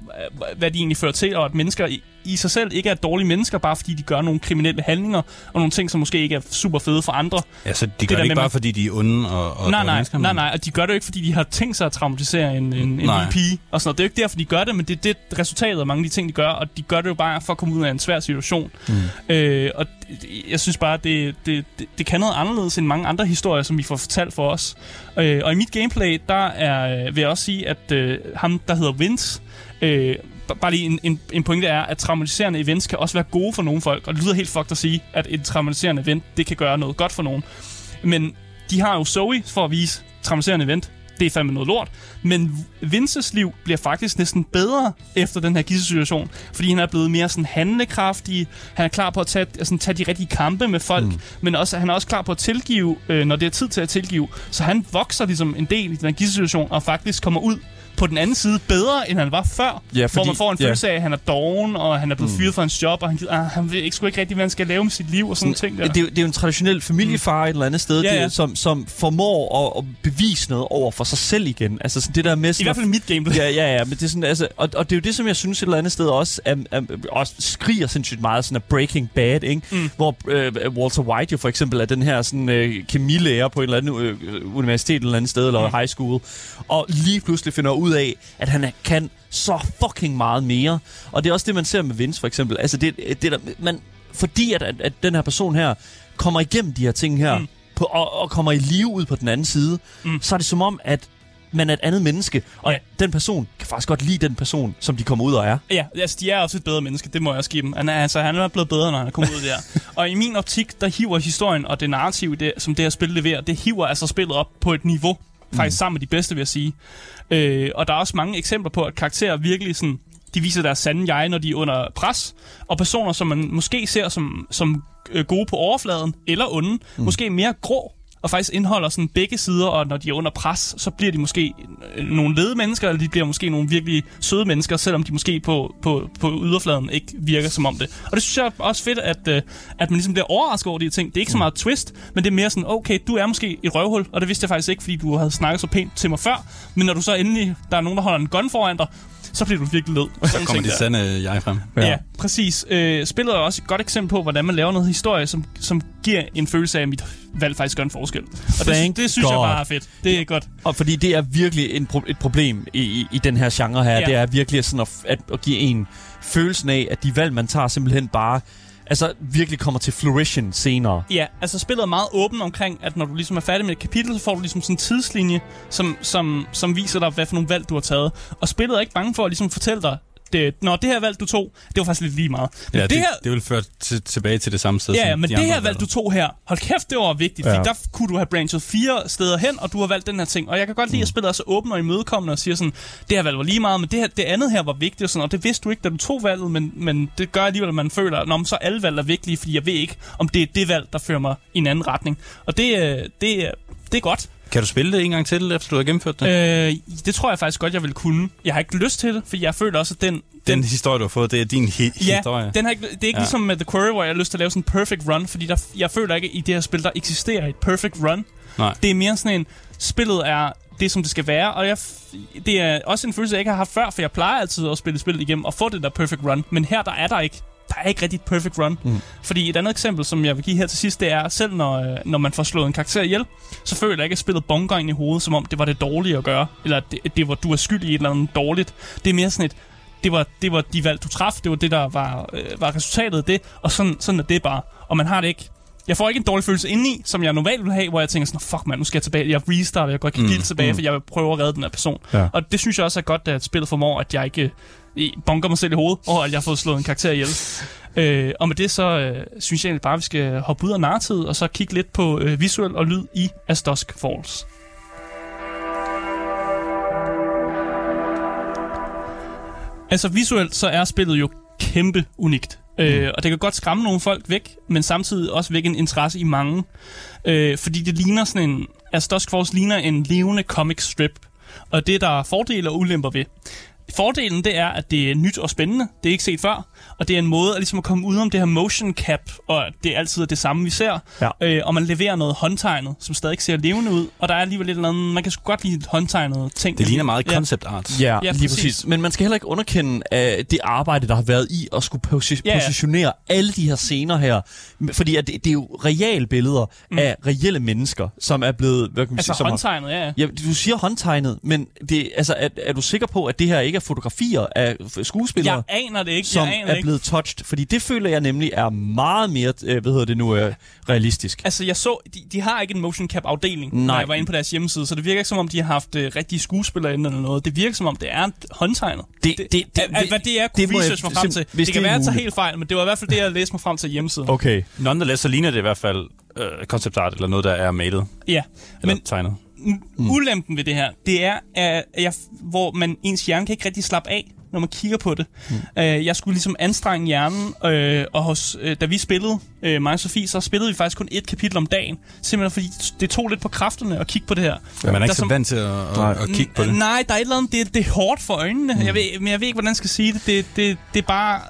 [0.58, 1.88] hvad de egentlig fører til, og at mennesker
[2.28, 5.54] i, sig selv ikke er dårlige mennesker, bare fordi de gør nogle kriminelle handlinger, og
[5.54, 7.42] nogle ting, som måske ikke er super fede for andre.
[7.66, 9.58] Ja, så de Det gør der det ikke bare, man- fordi de er onde og,
[9.58, 11.44] og nej, nej, mennesker, nej, nej, og de gør det jo ikke, fordi de har
[11.44, 13.98] tænkt sig at traumatisere en, en, en lille pige og sådan noget.
[13.98, 16.04] Det er jo ikke derfor, de gør det, men det er det resultatet af mange
[16.04, 17.86] af de ting, de gør, og de gør det jo bare for at komme ud
[17.86, 18.72] af en svær situation.
[18.88, 18.94] Mm.
[19.36, 19.86] Øh, og
[20.22, 23.64] det- jeg synes bare, det, det, det, det kan noget anderledes end mange andre historier,
[23.64, 24.76] som vi får fortalt for os.
[25.18, 28.60] Øh, og i mit gameplay, der er, øh, vil jeg også sige, at øh, ham,
[28.68, 29.42] der hedder Vince,
[29.82, 30.16] øh,
[30.54, 33.64] bare lige en, en, en pointe er, at traumatiserende events kan også være gode for
[33.64, 36.58] nogle folk, og det lyder helt fucked at sige, at et traumatiserende event, det kan
[36.58, 37.44] gøre noget godt for nogen.
[38.04, 38.36] Men
[38.70, 40.92] de har jo Zoe for at vise traumatiserende event.
[41.20, 41.92] Det er fandme noget lort.
[42.22, 46.30] Men Vinces liv bliver faktisk næsten bedre efter den her gisselsituation.
[46.54, 48.48] Fordi han er blevet mere sådan handlekraftig.
[48.74, 51.06] Han er klar på at tage, altså, tage de rigtige kampe med folk.
[51.06, 51.20] Mm.
[51.42, 53.82] Men også, han er også klar på at tilgive, øh, når det er tid til
[53.82, 54.28] at tilgive.
[54.52, 56.72] Så han vokser ligesom en del i den her gisselsituation.
[56.72, 57.58] Og faktisk kommer ud
[57.98, 59.82] på den anden side bedre, end han var før.
[59.96, 60.66] Ja, hvor fordi- man får en ja.
[60.66, 63.10] følelse af, at han er doven, og han er blevet fyret fra hans job, og
[63.10, 65.12] han, gider, ah, han ved ikke, sgu ikke rigtig, hvad han skal lave med sit
[65.12, 65.88] liv, og sådan nogle ting der.
[65.88, 68.30] Det, er det er jo en traditionel familiefar et eller andet sted, Ja, det, ja.
[68.30, 71.78] Som, som formår at, at bevise noget over for sig selv igen.
[71.82, 72.50] Altså sådan det der med...
[72.50, 73.36] I Sådan hvert fald i mit gameplay.
[73.36, 75.28] Ja, ja, ja, men det er sådan, altså, og, og det er jo det, som
[75.28, 76.82] jeg synes et eller andet sted også, er, er,
[77.12, 79.62] også skriger sindssygt meget sådan af Breaking Bad, ikke?
[79.72, 79.90] Mm.
[79.96, 83.64] Hvor øh, Walter White jo for eksempel er den her sådan øh, kemilærer på et
[83.64, 84.18] eller andet øh,
[84.58, 85.76] universitet et eller andet sted, eller mm.
[85.76, 86.22] high school,
[86.68, 90.80] og lige pludselig finder ud af, at han kan så fucking meget mere.
[91.12, 92.58] Og det er også det, man ser med Vince for eksempel.
[92.58, 93.80] Altså det, det der, man,
[94.14, 95.74] fordi at, at, at den her person her
[96.18, 97.48] kommer igennem de her ting her, mm.
[97.76, 100.22] på, og, og kommer i live ud på den anden side, mm.
[100.22, 101.10] så er det som om, at
[101.52, 102.78] man er et andet menneske, og ja.
[103.00, 105.58] den person kan faktisk godt lide den person, som de kommer ud og er.
[105.72, 107.74] Ja, altså, de er også et bedre menneske, det må jeg også give dem.
[107.74, 109.58] Han er, altså, han er blevet bedre, når han er kommet ud der.
[109.96, 113.10] Og i min optik, der hiver historien og det narrativ, det, som det her spil
[113.10, 115.18] leverer, det hiver altså spillet op på et niveau,
[115.56, 115.78] faktisk mm.
[115.78, 116.74] sammen med de bedste, vil jeg sige.
[117.32, 120.00] Øh, og der er også mange eksempler på, at karakterer virkelig sådan,
[120.34, 122.36] de viser deres sande jeg, når de er under pres,
[122.68, 127.04] og personer, som man måske ser som, som øh, gode på overfladen, eller onde, mm.
[127.04, 130.76] måske mere grå, og faktisk indeholder sådan begge sider, og når de er under pres,
[130.78, 131.54] så bliver de måske
[131.96, 135.40] øh, nogle lede mennesker, eller de bliver måske nogle virkelig søde mennesker, selvom de måske
[135.40, 138.02] på, på, på yderfladen ikke virker som om det.
[138.06, 139.42] Og det synes jeg er også fedt, at, øh,
[139.80, 141.10] at man ligesom bliver overrasket over de her ting.
[141.10, 143.58] Det er ikke så meget twist, men det er mere sådan, okay, du er måske
[143.64, 146.10] et røvhul, og det vidste jeg faktisk ikke, fordi du havde snakket så pænt til
[146.10, 146.46] mig før,
[146.76, 148.88] men når du så endelig, der er nogen, der holder en gun foran dig,
[149.38, 150.30] så bliver du virkelig led.
[150.30, 151.58] Så kommer de sande jeg frem.
[151.78, 152.66] Ja, ja præcis.
[152.70, 155.82] Øh, spillet er også et godt eksempel på, hvordan man laver noget historie, som, som
[156.04, 158.22] giver en følelse af, at mit valg faktisk gør en forskel.
[158.60, 159.46] Og det, Thank det synes jeg God.
[159.46, 159.90] bare er fedt.
[160.04, 160.48] Det er godt.
[160.64, 163.84] Og fordi det er virkelig en pro- et problem i, i, i den her genre
[163.84, 164.00] her, Ja.
[164.00, 164.06] ja.
[164.06, 165.88] det er virkelig sådan at, at, at give en
[166.22, 168.42] følelsen af, at de valg, man tager, simpelthen bare
[168.90, 171.04] altså virkelig kommer til fruition senere.
[171.10, 173.80] Ja, altså spillet er meget åbent omkring, at når du ligesom er færdig med et
[173.80, 177.34] kapitel, så får du ligesom sådan en tidslinje, som, som, som viser dig, hvad for
[177.34, 178.12] nogle valg du har taget.
[178.42, 179.98] Og spillet er ikke bange for at ligesom fortælle dig,
[180.34, 182.50] det, når det her valg, du tog, det var faktisk lidt lige meget.
[182.74, 184.94] Men Ja, det, det her, det vil føre til, tilbage til det samme sted.
[184.94, 187.46] Ja, ja, men de det her valg, du tog her, hold kæft, det var vigtigt,
[187.48, 187.58] ja.
[187.58, 190.26] Fordi der kunne du have branchet fire steder hen, og du har valgt den her
[190.26, 190.50] ting.
[190.50, 192.74] Og jeg kan godt lide, at spillet er så åbent og imødekommende og siger sådan,
[193.10, 195.10] det her valg var lige meget, men det, her, det andet her var vigtigt, og,
[195.10, 197.70] sådan, og det vidste du ikke, da du tog valget, men, men det gør alligevel,
[197.70, 200.42] at man føler, at så alle valg er vigtige, fordi jeg ved ikke, om det
[200.42, 202.18] er det valg, der fører mig i en anden retning.
[202.46, 203.52] Og det, øh, det, øh,
[203.92, 204.30] det er godt.
[204.52, 206.70] Kan du spille det en gang til, efter du har gennemført det?
[206.70, 206.76] Øh,
[207.06, 208.30] det tror jeg faktisk godt, jeg vil kunne.
[208.46, 210.22] Jeg har ikke lyst til det, for jeg føler også, at den...
[210.48, 212.52] den historie, du har fået, det er din hi- Ja, historie.
[212.56, 213.22] den har ikke, det er ikke Ja.
[213.22, 215.28] ligesom med The Quarry, hvor jeg har lyst til at lave sådan en perfect run,
[215.28, 218.26] fordi der, jeg føler ikke, at i det her spil, der eksisterer et perfect run.
[218.58, 218.74] Nej.
[218.84, 219.48] Det er mere sådan en,
[219.80, 221.78] spillet er det, som det skal være, og jeg,
[222.46, 224.78] det er også en følelse, jeg ikke har haft før, for jeg plejer altid at
[224.78, 227.42] spille spillet igennem og få det der perfect run, men her der er der ikke.
[227.70, 228.78] Der er ikke rigtig et perfect run.
[228.84, 229.02] Mm.
[229.24, 231.74] Fordi et andet eksempel, som jeg vil give her til sidst, det er, selv når,
[231.74, 233.26] øh, når man får slået en karakter ihjel,
[233.64, 235.82] så føler jeg ikke, at spillet bonker ind i hovedet, som om det var det
[235.82, 238.74] dårlige at gøre, eller det, det var, du er skyld i et eller andet dårligt.
[239.04, 239.56] Det er mere sådan et,
[240.04, 242.76] det var, det var de valg, du traf, det var det, der var, øh, var
[242.76, 244.62] resultatet af det, og sådan, sådan er det bare.
[244.88, 245.50] Og man har det ikke
[245.88, 248.28] jeg får ikke en dårlig følelse indeni, som jeg normalt vil have, hvor jeg tænker
[248.28, 250.82] sådan, fuck man, nu skal jeg tilbage, jeg restarter, jeg går ikke helt tilbage, for
[250.82, 252.00] jeg vil prøve at redde den her person.
[252.14, 252.28] Ja.
[252.34, 254.52] Og det synes jeg også er godt, at spillet formår, at jeg ikke
[255.26, 257.28] bonker mig selv i hovedet, og at jeg har fået slået en karakter ihjel.
[258.04, 260.72] øh, og med det så øh, synes jeg egentlig bare, at vi skal hoppe ud
[260.72, 264.48] af narrativet, og så kigge lidt på øh, visuel og lyd i As Dusk Falls.
[269.90, 271.30] Altså visuelt, så er spillet jo
[271.60, 272.60] kæmpe unikt.
[272.80, 276.20] Øh, og det kan godt skræmme nogle folk væk, men samtidig også vække en interesse
[276.20, 276.64] i mange.
[277.26, 278.68] Øh, fordi det ligner sådan en...
[278.94, 281.20] Altså Dusk Force ligner en levende comic strip.
[281.72, 283.26] Og det der er fordele og ulemper ved.
[283.96, 285.88] Fordelen det er, at det er nyt og spændende.
[286.04, 286.68] Det er ikke set før.
[287.00, 289.20] Og det er en måde at, ligesom at komme ud om det her motion cap,
[289.48, 291.00] og det er altid det samme, vi ser.
[291.22, 291.30] Ja.
[291.42, 294.08] Øh, og man leverer noget håndtegnet, som stadig ser levende ud.
[294.20, 296.78] Og der er alligevel lidt eller andet, man kan sgu godt lide håndtegnet ting.
[296.78, 297.34] Det ligner meget Ja.
[297.34, 298.00] concept art.
[298.02, 298.56] Ja, Ja, ja lige præcis.
[298.56, 298.86] præcis.
[298.86, 300.18] Men man skal heller ikke underkende uh,
[300.52, 302.60] det arbejde, der har været i at skulle posi- Ja, ja.
[302.60, 304.42] positionere alle de her scener her.
[304.94, 306.98] Fordi at det, det er jo reelle billeder mm.
[307.00, 308.90] af reelle mennesker, som er blevet...
[308.94, 310.12] Hvad kan man Altså sige, som har- håndtegnet, ja, ja.
[310.18, 313.60] Ja, du siger håndtegnet, men det, altså, er, er du sikker på, at det her
[313.60, 316.28] ikke er fotografier af skuespillere, Jeg aner det ikke.
[316.28, 316.86] som jeg aner er ikke.
[316.86, 317.46] blevet touched?
[317.46, 320.54] Fordi det føler jeg nemlig er meget mere, øh, hvad hedder det nu, øh,
[320.90, 321.42] realistisk.
[321.46, 323.96] Altså, jeg så, de, de har ikke en motion cap afdeling, når Nej.
[323.98, 325.96] jeg var inde på deres hjemmeside, så det virker ikke som om, de har haft
[325.96, 327.46] øh, rigtige skuespillere inde eller noget.
[327.46, 329.06] Det virker som om, det er håndtegnet.
[329.24, 331.46] Det- det- det- at, at, hvad det er, kunne det research mig frem til.
[331.46, 333.10] Det kan det er være, at jeg helt fejl, men det var i hvert fald
[333.10, 334.30] det, jeg læste mig frem til hjemmesiden.
[334.30, 334.62] Okay.
[334.78, 336.08] Nonetheless, så ligner det i hvert fald
[336.38, 338.42] øh, concept art, eller noget, der er malet Ja,
[338.82, 339.36] eller men tegnet.
[339.58, 340.10] Mm.
[340.12, 343.84] ulempen ved det her, det er, at jeg, hvor man, ens hjerne kan ikke rigtig
[343.84, 345.26] slappe af, når man kigger på det.
[345.50, 345.56] Mm.
[345.56, 349.94] Uh, jeg skulle ligesom anstrenge hjernen, øh, og hos, øh, da vi spillede, øh, mig
[349.94, 351.98] og Sofie, så spillede vi faktisk kun et kapitel om dagen.
[352.22, 354.56] Simpelthen fordi det tog lidt på kræfterne at kigge på det her.
[354.84, 356.76] Ja, man er Der ikke så som- vant til at, at, at kigge på det.
[356.76, 358.74] Nej, der er et eller andet, det, det er hårdt for øjnene.
[358.74, 358.82] Mm.
[358.86, 360.22] Jeg ved, men jeg ved ikke, hvordan jeg skal sige det.
[360.26, 361.42] Det, det, det er bare...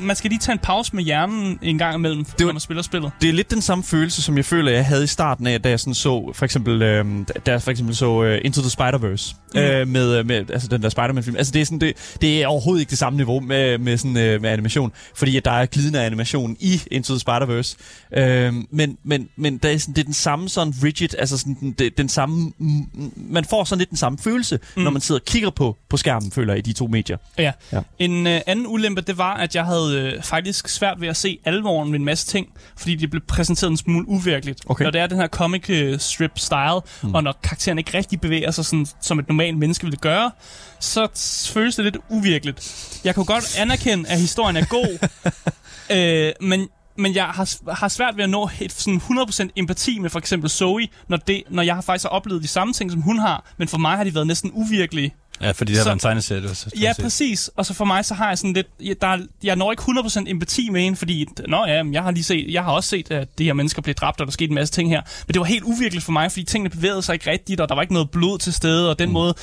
[0.00, 2.82] Man skal lige tage en pause med hjernen en gang imellem, var- når man spiller
[2.82, 3.10] spillet.
[3.20, 5.68] Det er lidt den samme følelse, som jeg føler, jeg havde i starten af, da
[5.68, 7.04] jeg sådan så, for eksempel, øh,
[7.46, 9.60] da jeg for eksempel så øh, Into the Spider-Verse, Mm.
[9.60, 11.36] øh, med, øh, med altså den der Spider-Man-film.
[11.36, 14.16] Altså det er, sådan, det, det er overhovedet ikke det samme niveau med, med, sådan,
[14.16, 17.76] øh, med animation, fordi at der er glidende animation i Into the Spider-Verse.
[18.20, 21.56] Øh, men, men, men der er sådan, det er den samme sådan rigid, altså sådan
[21.60, 24.82] den, det, den samme, mm, man får sådan lidt den samme følelse, mm.
[24.82, 27.16] når man sidder og kigger på, på skærmen, føler jeg, i de to medier.
[27.38, 27.52] Ja.
[27.72, 27.80] Ja.
[27.98, 31.38] En øh, anden ulempe, det var, at jeg havde øh, faktisk svært ved at se
[31.44, 32.46] alvoren ved en masse ting,
[32.76, 34.60] fordi det blev præsenteret en smule uvirkeligt.
[34.66, 34.84] Okay.
[34.84, 37.14] Når det er den her comic øh, strip style, mm.
[37.14, 40.30] og når karakteren ikke rigtig bevæger sig sådan, som et normalt menneske ville gøre,
[40.80, 41.08] så
[41.54, 43.00] føles det lidt uvirkeligt.
[43.04, 45.08] Jeg kunne godt anerkende, at historien er god,
[45.96, 46.68] øh, men
[47.00, 50.50] men jeg har, har svært ved at nå et sådan 100% empati med for eksempel
[50.50, 53.52] Zoe, når, det, når jeg har faktisk har oplevet de samme ting, som hun har,
[53.56, 55.14] men for mig har de været næsten uvirkelige.
[55.42, 56.42] Ja, fordi det har Så- været en tegneserie.
[56.42, 57.02] du har Ja, set.
[57.02, 57.50] præcis.
[57.56, 58.66] Og så for mig, så har jeg sådan lidt...
[58.82, 61.26] Jeg, der, er- jeg når ikke 100% empati med hende, fordi...
[61.48, 62.46] Nå ja, jeg har lige set...
[62.52, 64.74] Jeg har også set, at de her mennesker blev dræbt, og der skete en masse
[64.74, 65.00] ting her.
[65.26, 67.74] Men det var helt uvirkeligt for mig, fordi tingene bevægede sig ikke rigtigt, og der
[67.74, 69.12] var ikke noget blod til stede, og den mm.
[69.12, 69.34] måde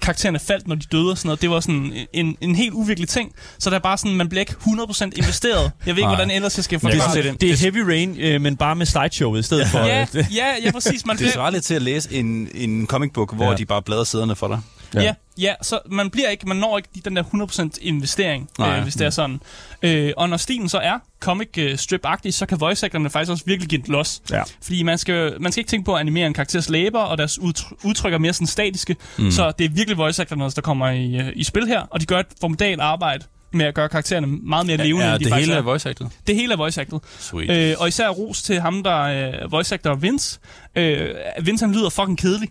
[0.00, 3.08] karaktererne faldt, når de døde og sådan noget, det var sådan en, en helt uvirkelig
[3.08, 3.32] ting.
[3.58, 5.70] Så der er bare sådan, man bliver ikke 100% investeret.
[5.86, 7.24] Jeg ved ikke, hvordan ellers jeg skal forklare det.
[7.24, 7.40] det.
[7.40, 9.78] Det er Heavy Rain, øh, men bare med slideshowet i stedet for...
[9.78, 10.26] Ja, øh, det.
[10.34, 11.06] ja, ja, præcis.
[11.06, 13.50] Man Det bliver, svarer lidt til at læse en, en comic book, hvor Ja.
[13.50, 13.56] ja.
[13.56, 14.60] de bare bladrer siderne for dig.
[14.94, 15.02] Ja.
[15.02, 18.76] ja, ja, så man bliver ikke, man når ikke den der 100% investering, Nej.
[18.76, 19.40] øh, hvis det er sådan.
[19.82, 23.44] Øh, og når stilen så er comic øh, strip-agtig, så kan voice actorerne faktisk også
[23.46, 24.22] virkelig give et los.
[24.30, 24.42] Ja.
[24.62, 27.38] Fordi man skal, man skal ikke tænke på at animere en karakters læber, og deres
[27.84, 28.96] udtryk, er mere sådan statiske.
[29.18, 29.30] Mm.
[29.30, 32.06] Så det er virkelig voice actorerne, der kommer i, øh, i spil her, og de
[32.06, 33.24] gør et formidabelt arbejde
[33.54, 35.60] med at gøre karaktererne meget mere levende, Ja, end de det hele er.
[35.60, 36.06] voice acted.
[36.26, 36.98] Det hele er voice acted.
[37.18, 37.50] Sweet.
[37.50, 40.38] Øh, og især ros til ham, der er voice actor Vince.
[40.76, 41.08] Øh,
[41.42, 42.48] Vince, han lyder fucking kedelig.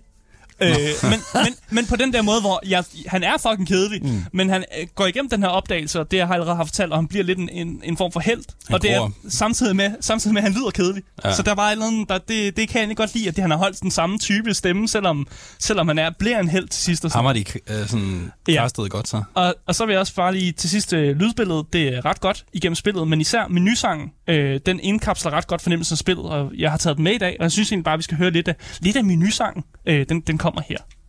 [0.62, 4.26] Øh, men, men, men på den der måde, hvor jeg, han er fucking kedelig, mm.
[4.34, 6.92] men han øh, går igennem den her opdagelse, og det jeg har allerede haft fortalt,
[6.92, 8.44] og han bliver lidt en, en, en form for held.
[8.68, 11.04] Han og det er samtidig med, samtidig med, at han lyder kedelig.
[11.26, 11.36] Ja.
[11.36, 13.36] Så der var et eller andet, der, det, det kan jeg egentlig godt lide, at
[13.36, 15.28] det, han har holdt den samme type stemme, selvom,
[15.60, 17.06] selvom han er, bliver en held til sidst.
[17.06, 17.18] Og, sådan.
[17.18, 17.46] Ham har de
[17.82, 18.68] øh, sådan Ja.
[18.90, 19.24] godt så.
[19.34, 22.22] Og, og så vil jeg også bare lige til sidst, øh, lydbilledet, det er ret
[22.22, 26.52] godt igennem spillet, men især menusangen, øh, den indkapsler ret godt fornemmelsen af spillet, og
[26.58, 28.32] jeg har taget den med i dag, og jeg synes egentlig bare, vi skal høre
[28.32, 29.64] lidt af, lidt af menusangen.
[29.86, 31.01] Øh, den, den kommer her.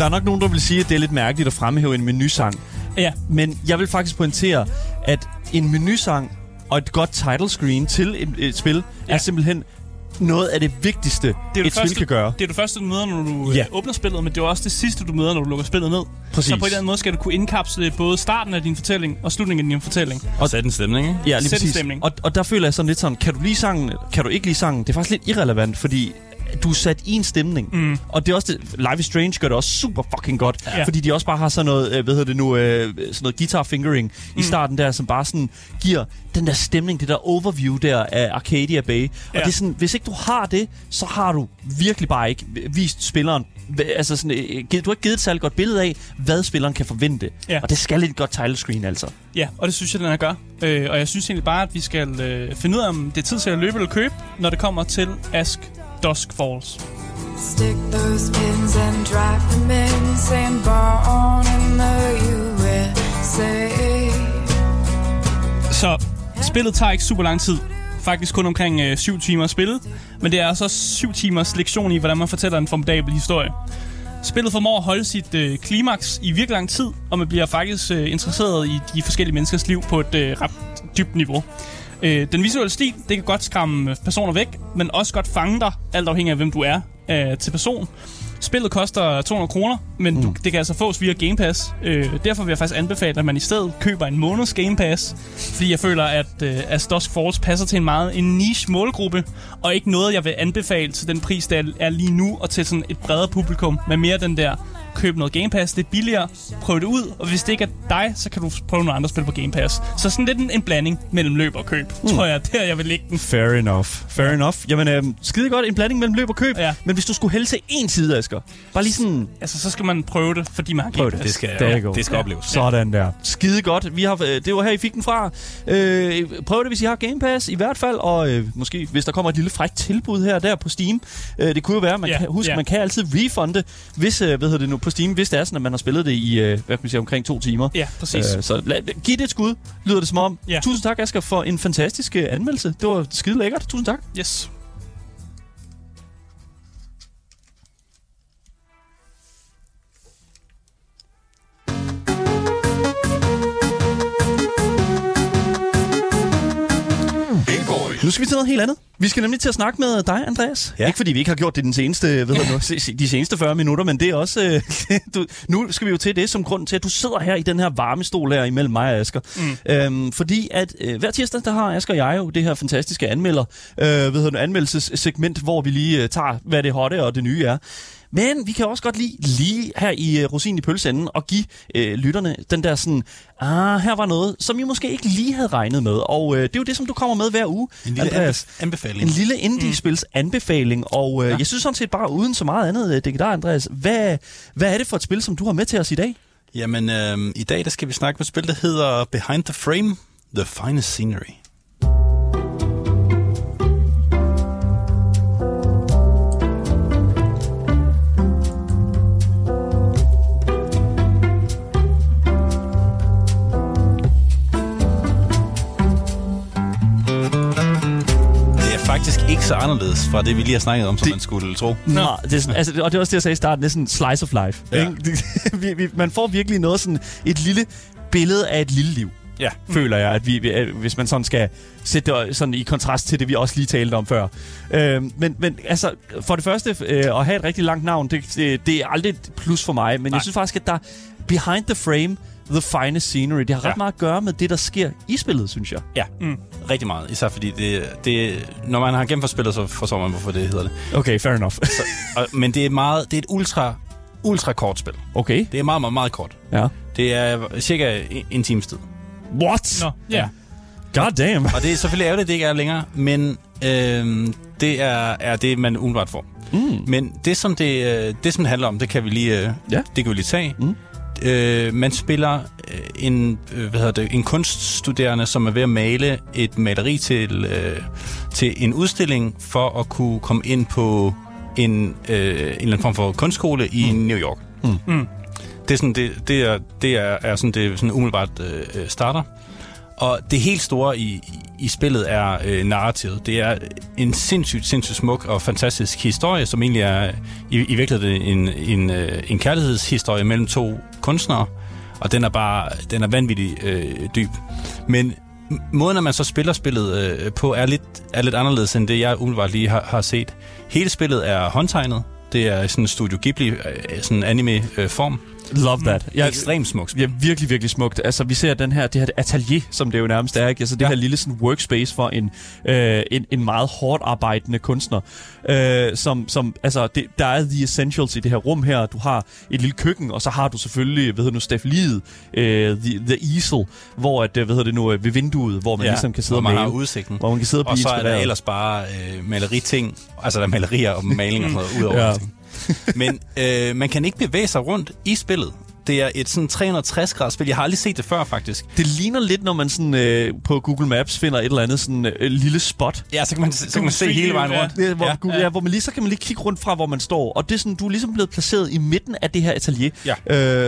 [0.00, 2.04] Der er nok nogen, der vil sige, at det er lidt mærkeligt at fremhæve en
[2.04, 2.60] menusang.
[2.96, 4.66] Ja, Men jeg vil faktisk pointere,
[5.04, 6.38] at en menusang
[6.70, 9.14] og et godt title screen til et, et spil ja.
[9.14, 9.64] Er simpelthen
[10.20, 12.32] noget af det vigtigste, Det er et det spil første, kan gøre.
[12.38, 13.56] Det er det første, du møder, når du Ja.
[13.56, 13.64] ja.
[13.72, 16.02] åbner spillet, men det er også det sidste, du møder, når du lukker spillet ned.
[16.32, 16.48] Præcis.
[16.48, 19.18] Så på en eller anden måde skal du kunne indkapsle både starten af din fortælling
[19.22, 20.22] og slutningen af din fortælling.
[20.40, 21.20] Og sætte en stemning, ikke?
[21.26, 21.74] Ja, lige Sæt en præcis.
[21.74, 22.04] stemning.
[22.04, 24.30] Og, og der føler jeg sådan lidt sådan, kan du lide sangen, eller kan du
[24.30, 24.82] ikke lide sangen?
[24.84, 26.12] Det er faktisk lidt irrelevant, fordi
[26.62, 27.68] du er sat i en stemning.
[27.76, 27.98] Mm.
[28.08, 30.56] Og det er også det, Life is Strange gør det også super fucking godt.
[30.66, 30.84] Ja.
[30.84, 33.36] Fordi de også bare har sådan noget, øh, hvad hedder det nu, øh, sådan noget
[33.36, 34.40] guitar fingering mm.
[34.40, 35.50] i starten der, som bare sådan
[35.82, 39.04] giver den der stemning, det der overview der af Arcadia Bay.
[39.08, 39.40] Og Ja.
[39.40, 41.48] det er sådan, hvis ikke du har det, så har du
[41.78, 43.46] virkelig bare ikke vist spilleren,
[43.96, 46.86] altså sådan, øh, du har ikke givet et særligt godt billede af, hvad spilleren kan
[46.86, 47.30] forvente.
[47.48, 47.60] Ja.
[47.62, 49.06] Og det skal lidt godt title screen, altså.
[49.34, 50.34] Ja, og det synes jeg, den er gør.
[50.62, 53.22] Øh, og jeg synes egentlig bare, at vi skal øh, finde ud af, om det
[53.22, 55.60] er tid til at løbe eller købe, når det kommer til Ask
[56.02, 56.80] Dusk Falls.
[57.38, 61.96] Stick those pins and drive them in, saying born in the
[62.34, 63.68] USA.
[65.72, 66.04] Så
[66.42, 67.58] spillet tager ikke super lang tid.
[68.00, 69.80] Faktisk kun omkring øh, 7 timer at spille.
[70.20, 73.50] Men det er altså 7 timers lektion i, hvordan man fortæller en formidabel historie.
[74.22, 77.90] Spillet formår at holde sit øh, klimaks i virkelig lang tid, og man bliver faktisk
[77.90, 80.50] øh, interesseret i de forskellige menneskers liv på et øh, ret
[80.98, 81.44] dybt niveau.
[82.02, 85.72] Øh, den visuelle stil, det kan godt skræmme personer væk, men også godt fange dig,
[85.92, 86.80] alt afhængig af hvem du er
[87.10, 87.88] øh, til person.
[88.40, 90.22] Spillet koster 200 kroner, men mm.
[90.22, 91.74] du, det kan altså fås via Game Pass.
[91.82, 95.16] Øh, derfor vil jeg faktisk anbefale, at man i stedet køber en måneds Game Pass,
[95.56, 99.24] fordi jeg føler, at øh, As Dusk Falls passer til en meget en niche målgruppe,
[99.62, 102.66] og ikke noget, jeg vil anbefale til den pris, der er lige nu, og til
[102.66, 104.56] sådan et bredere publikum, men mere den der
[104.94, 106.28] køb noget Game Pass, det er billigere,
[106.62, 109.08] prøv det ud, og hvis det ikke er dig, så kan du prøve nogle andre
[109.08, 109.82] spil på Game Pass.
[109.98, 112.08] Så sådan lidt en, en blanding mellem løb og køb, mm.
[112.08, 113.18] tror jeg, der jeg vil lægge den.
[113.18, 113.86] Fair enough.
[114.08, 114.32] Fair ja.
[114.32, 114.56] enough.
[114.68, 116.58] Jamen, øh, skide godt en blanding mellem løb og køb.
[116.58, 116.74] Ja.
[116.84, 118.40] Men hvis du skulle hælde til én side, Asger,
[118.72, 119.28] bare lige sådan...
[119.40, 121.20] Altså, så skal man prøve det, fordi man har Game Prøv det.
[121.20, 121.24] Pass.
[121.24, 121.94] Det skal, you go.
[121.94, 122.44] det skal opleves.
[122.44, 123.12] Sådan der.
[123.22, 123.96] Skide godt.
[123.96, 125.30] Vi har, øh, det var her, I fik den fra.
[125.66, 127.96] Øh, prøv det, hvis I har Game Pass i hvert fald.
[127.96, 131.00] Og øh, måske, hvis der kommer et lille frækt tilbud her og der på Steam.
[131.38, 132.56] Øh, det kunne jo være, man Ja, kan, husk, ja.
[132.56, 133.62] man kan altid refunde,
[133.96, 135.76] hvis, øh, hvad hedder det nu, på Steam, hvis det er sådan, at man har
[135.78, 137.68] spillet det i, øh, hvad kan man sige, omkring to timer.
[137.74, 138.26] Ja, præcis.
[138.36, 139.54] Øh, så lad, giv det et skud,
[139.84, 140.38] lyder det som om.
[140.48, 140.60] Ja.
[140.64, 142.74] Tusind tak, Asger, for en fantastisk øh, anmeldelse.
[142.80, 143.68] Det var skide lækkert.
[143.68, 144.00] Tusind tak.
[144.18, 144.50] Yes.
[158.10, 158.76] Nu skal vi til noget helt andet.
[158.98, 160.74] Vi skal nemlig til at snakke med dig, Andreas.
[160.78, 160.86] Ja.
[160.86, 163.84] Ikke fordi vi ikke har gjort det den seneste, ved du, de seneste 40 minutter,
[163.84, 164.62] men det er også...
[164.90, 167.34] Øh, du, nu skal vi jo til det som grund til, at du sidder her
[167.34, 169.20] i den her varme stol her imellem mig og Asger.
[169.36, 169.72] Mm.
[169.72, 173.08] Øhm, fordi at øh, hver tirsdag, der har Asger og jeg jo det her fantastiske
[173.08, 173.44] anmelder,
[173.78, 177.44] øh, hedder det, anmeldelsessegment, hvor vi lige øh, tager, hvad det hotte og det nye
[177.44, 177.58] er.
[178.12, 181.44] Men vi kan også godt lide lige her i uh, Rosin i pølseenden og give
[181.74, 183.02] øh, lytterne den der sådan,
[183.40, 186.00] ah, her var noget, som I måske ikke lige havde regnet med.
[186.08, 187.68] Og øh, det er jo det, som du kommer med hver uge.
[187.86, 188.42] En lille Andreas.
[188.44, 189.02] anbef- anbefaling.
[189.02, 191.36] En lille indie-spils anbefaling, og øh, ja.
[191.36, 194.18] jeg synes sådan set bare uden så meget andet, øh, Digidar Andreas, hvad,
[194.54, 196.16] hvad er det for et spil, som du har med til os i dag?
[196.54, 199.54] Jamen, øh, i dag der skal vi snakke med et spil, der hedder Behind the
[199.54, 199.96] Frame,
[200.36, 201.32] The Finest Scenery.
[219.04, 221.54] Faktisk ikke så anderledes fra det, vi lige har snakket om, som Det- man skulle
[221.54, 221.74] tro.
[221.86, 222.00] Nå.
[222.24, 223.70] det er sådan, altså, og det er også det, jeg sagde i starten, det er
[223.70, 224.62] sådan slice of life.
[224.72, 224.88] Ja.
[224.88, 225.76] Ikke?
[225.76, 227.66] Vi, man får virkelig noget sådan, et lille
[228.10, 229.10] billede af et lille liv.
[229.40, 229.48] Ja.
[229.70, 231.48] føler jeg, at vi- at hvis man sådan skal
[231.84, 234.28] sætte det sådan i kontrast til det, vi også lige talte om før.
[234.70, 235.90] Øh, men, men altså,
[236.20, 239.10] for det første, øh, at have et rigtig langt navn, det, det, det er aldrig
[239.10, 240.16] et plus for mig, men Nej.
[240.16, 240.78] jeg synes faktisk, at der
[241.26, 242.16] behind the frame,
[242.50, 243.74] the finest scenery, det har ret Ja.
[243.76, 245.80] meget at gøre med det, der sker i spillet, synes jeg.
[245.96, 246.36] Ja, mm.
[246.70, 247.10] rigtig meget.
[247.10, 250.62] Især fordi, det, det, når man har gennemført spillet, så forstår man, hvorfor det hedder
[250.62, 250.72] det.
[250.94, 251.54] Okay, fair enough.
[251.64, 251.82] Så,
[252.16, 253.74] og, men det er, meget, det er et ultra,
[254.22, 254.94] ultra kort spil.
[255.14, 256.36] okay, Det er meget, meget, meget kort.
[256.52, 256.66] ja.
[256.96, 258.78] Det er cirka en, en times tid.
[259.42, 259.78] What?
[259.82, 260.28] Nå, ja.
[260.94, 261.44] God damn.
[261.44, 265.36] Og det er selvfølgelig ærgerligt, at det ikke er længere, men øhm, det er, er
[265.36, 266.24] det, man umiddelbart får.
[266.52, 266.58] Mm.
[266.86, 269.52] Men det som det, øh, det, som det handler om, det kan vi lige, øh,
[269.70, 269.82] Ja.
[269.96, 270.54] det kan vi lige tage.
[270.58, 270.76] Mm.
[271.22, 272.40] Øh, man spiller
[272.70, 276.98] øh, en, øh, hvad hedder det, en kunststuderende, som er ved at male et maleri
[276.98, 277.82] til, øh,
[278.34, 281.14] til en udstilling for at kunne komme ind på
[281.56, 283.98] en, øh, en eller anden form for kunstskole i mm.
[283.98, 284.38] New York.
[284.62, 284.78] Mm.
[284.86, 285.06] Mm.
[285.68, 289.22] Det er sådan, det, det er, det er, er sådan, det sådan umiddelbart øh, starter.
[289.96, 291.20] Og det helt store i,
[291.60, 293.26] i- spillet er øh, narrativet.
[293.26, 293.58] Det er
[293.96, 297.10] en sindssygt, sindssygt smuk og fantastisk historie, som egentlig er
[297.50, 301.46] i, i virkeligheden en, en, øh, en kærlighedshistorie mellem to kunstnere.
[302.00, 303.84] Og den er bare den er vanvittig øh,
[304.14, 304.28] dyb.
[304.88, 305.14] Men
[305.72, 307.82] måden, at man så spiller spillet øh, på, er lidt,
[308.14, 310.34] er lidt anderledes end det, jeg umiddelbart lige har, har set.
[310.68, 312.02] Hele spillet er håndtegnet.
[312.32, 313.56] Det er i sådan en Studio Ghibli, øh,
[314.02, 315.12] sådan anime-form.
[315.12, 315.18] Øh,
[315.52, 316.06] Love that.
[316.14, 316.96] Jeg, Ekstremt smukt.
[316.96, 318.00] Ja, virkelig, virkelig smukt.
[318.04, 320.60] Altså, vi ser den her, det her atelier, som det jo nærmest er, ikke?
[320.60, 320.88] Altså, det Ja.
[320.88, 322.30] her lille sådan, workspace for en,
[322.68, 325.00] øh, en, en meget hårdt arbejdende kunstner.
[325.48, 328.86] Øh, som, som, altså, det, der er the essentials i det her rum her.
[328.86, 332.00] Du har et lille køkken, og så har du selvfølgelig, hvad hedder nu, stafeliet,
[332.34, 333.64] øh, the, the easel,
[333.96, 336.22] hvor, at, øh, hvad hedder det nu, øh, ved vinduet, hvor man ja, ligesom kan
[336.22, 337.16] sidde hvor og man har udsigten.
[337.16, 339.98] Hvor man kan sidde og Og blive så er der ellers bare øh, maleriting.
[340.22, 342.14] Altså, der er malerier og maling og sådan noget ud over Ja.
[342.68, 342.74] Ja.
[342.96, 345.52] Men øh, man kan ikke bevæge sig rundt i spillet.
[345.86, 347.46] Det er et sådan 360 graders spil.
[347.46, 348.64] Jeg har aldrig set det før, faktisk.
[348.76, 352.06] Det ligner lidt, når man sådan, øh, på Google Maps finder et eller andet sådan,
[352.06, 353.04] øh, lille spot.
[353.12, 354.62] Ja, så kan man, så kan man se hele vejen ja.
[354.62, 354.76] rundt.
[354.76, 355.10] Det, er, hvor, ja.
[355.10, 355.16] Ja.
[355.20, 357.32] Google, ja, hvor man lige, så kan man lige kigge rundt fra, hvor man står.
[357.32, 359.90] Og det er sådan, du er ligesom blevet placeret i midten af det her atelier.
[360.06, 360.14] Ja.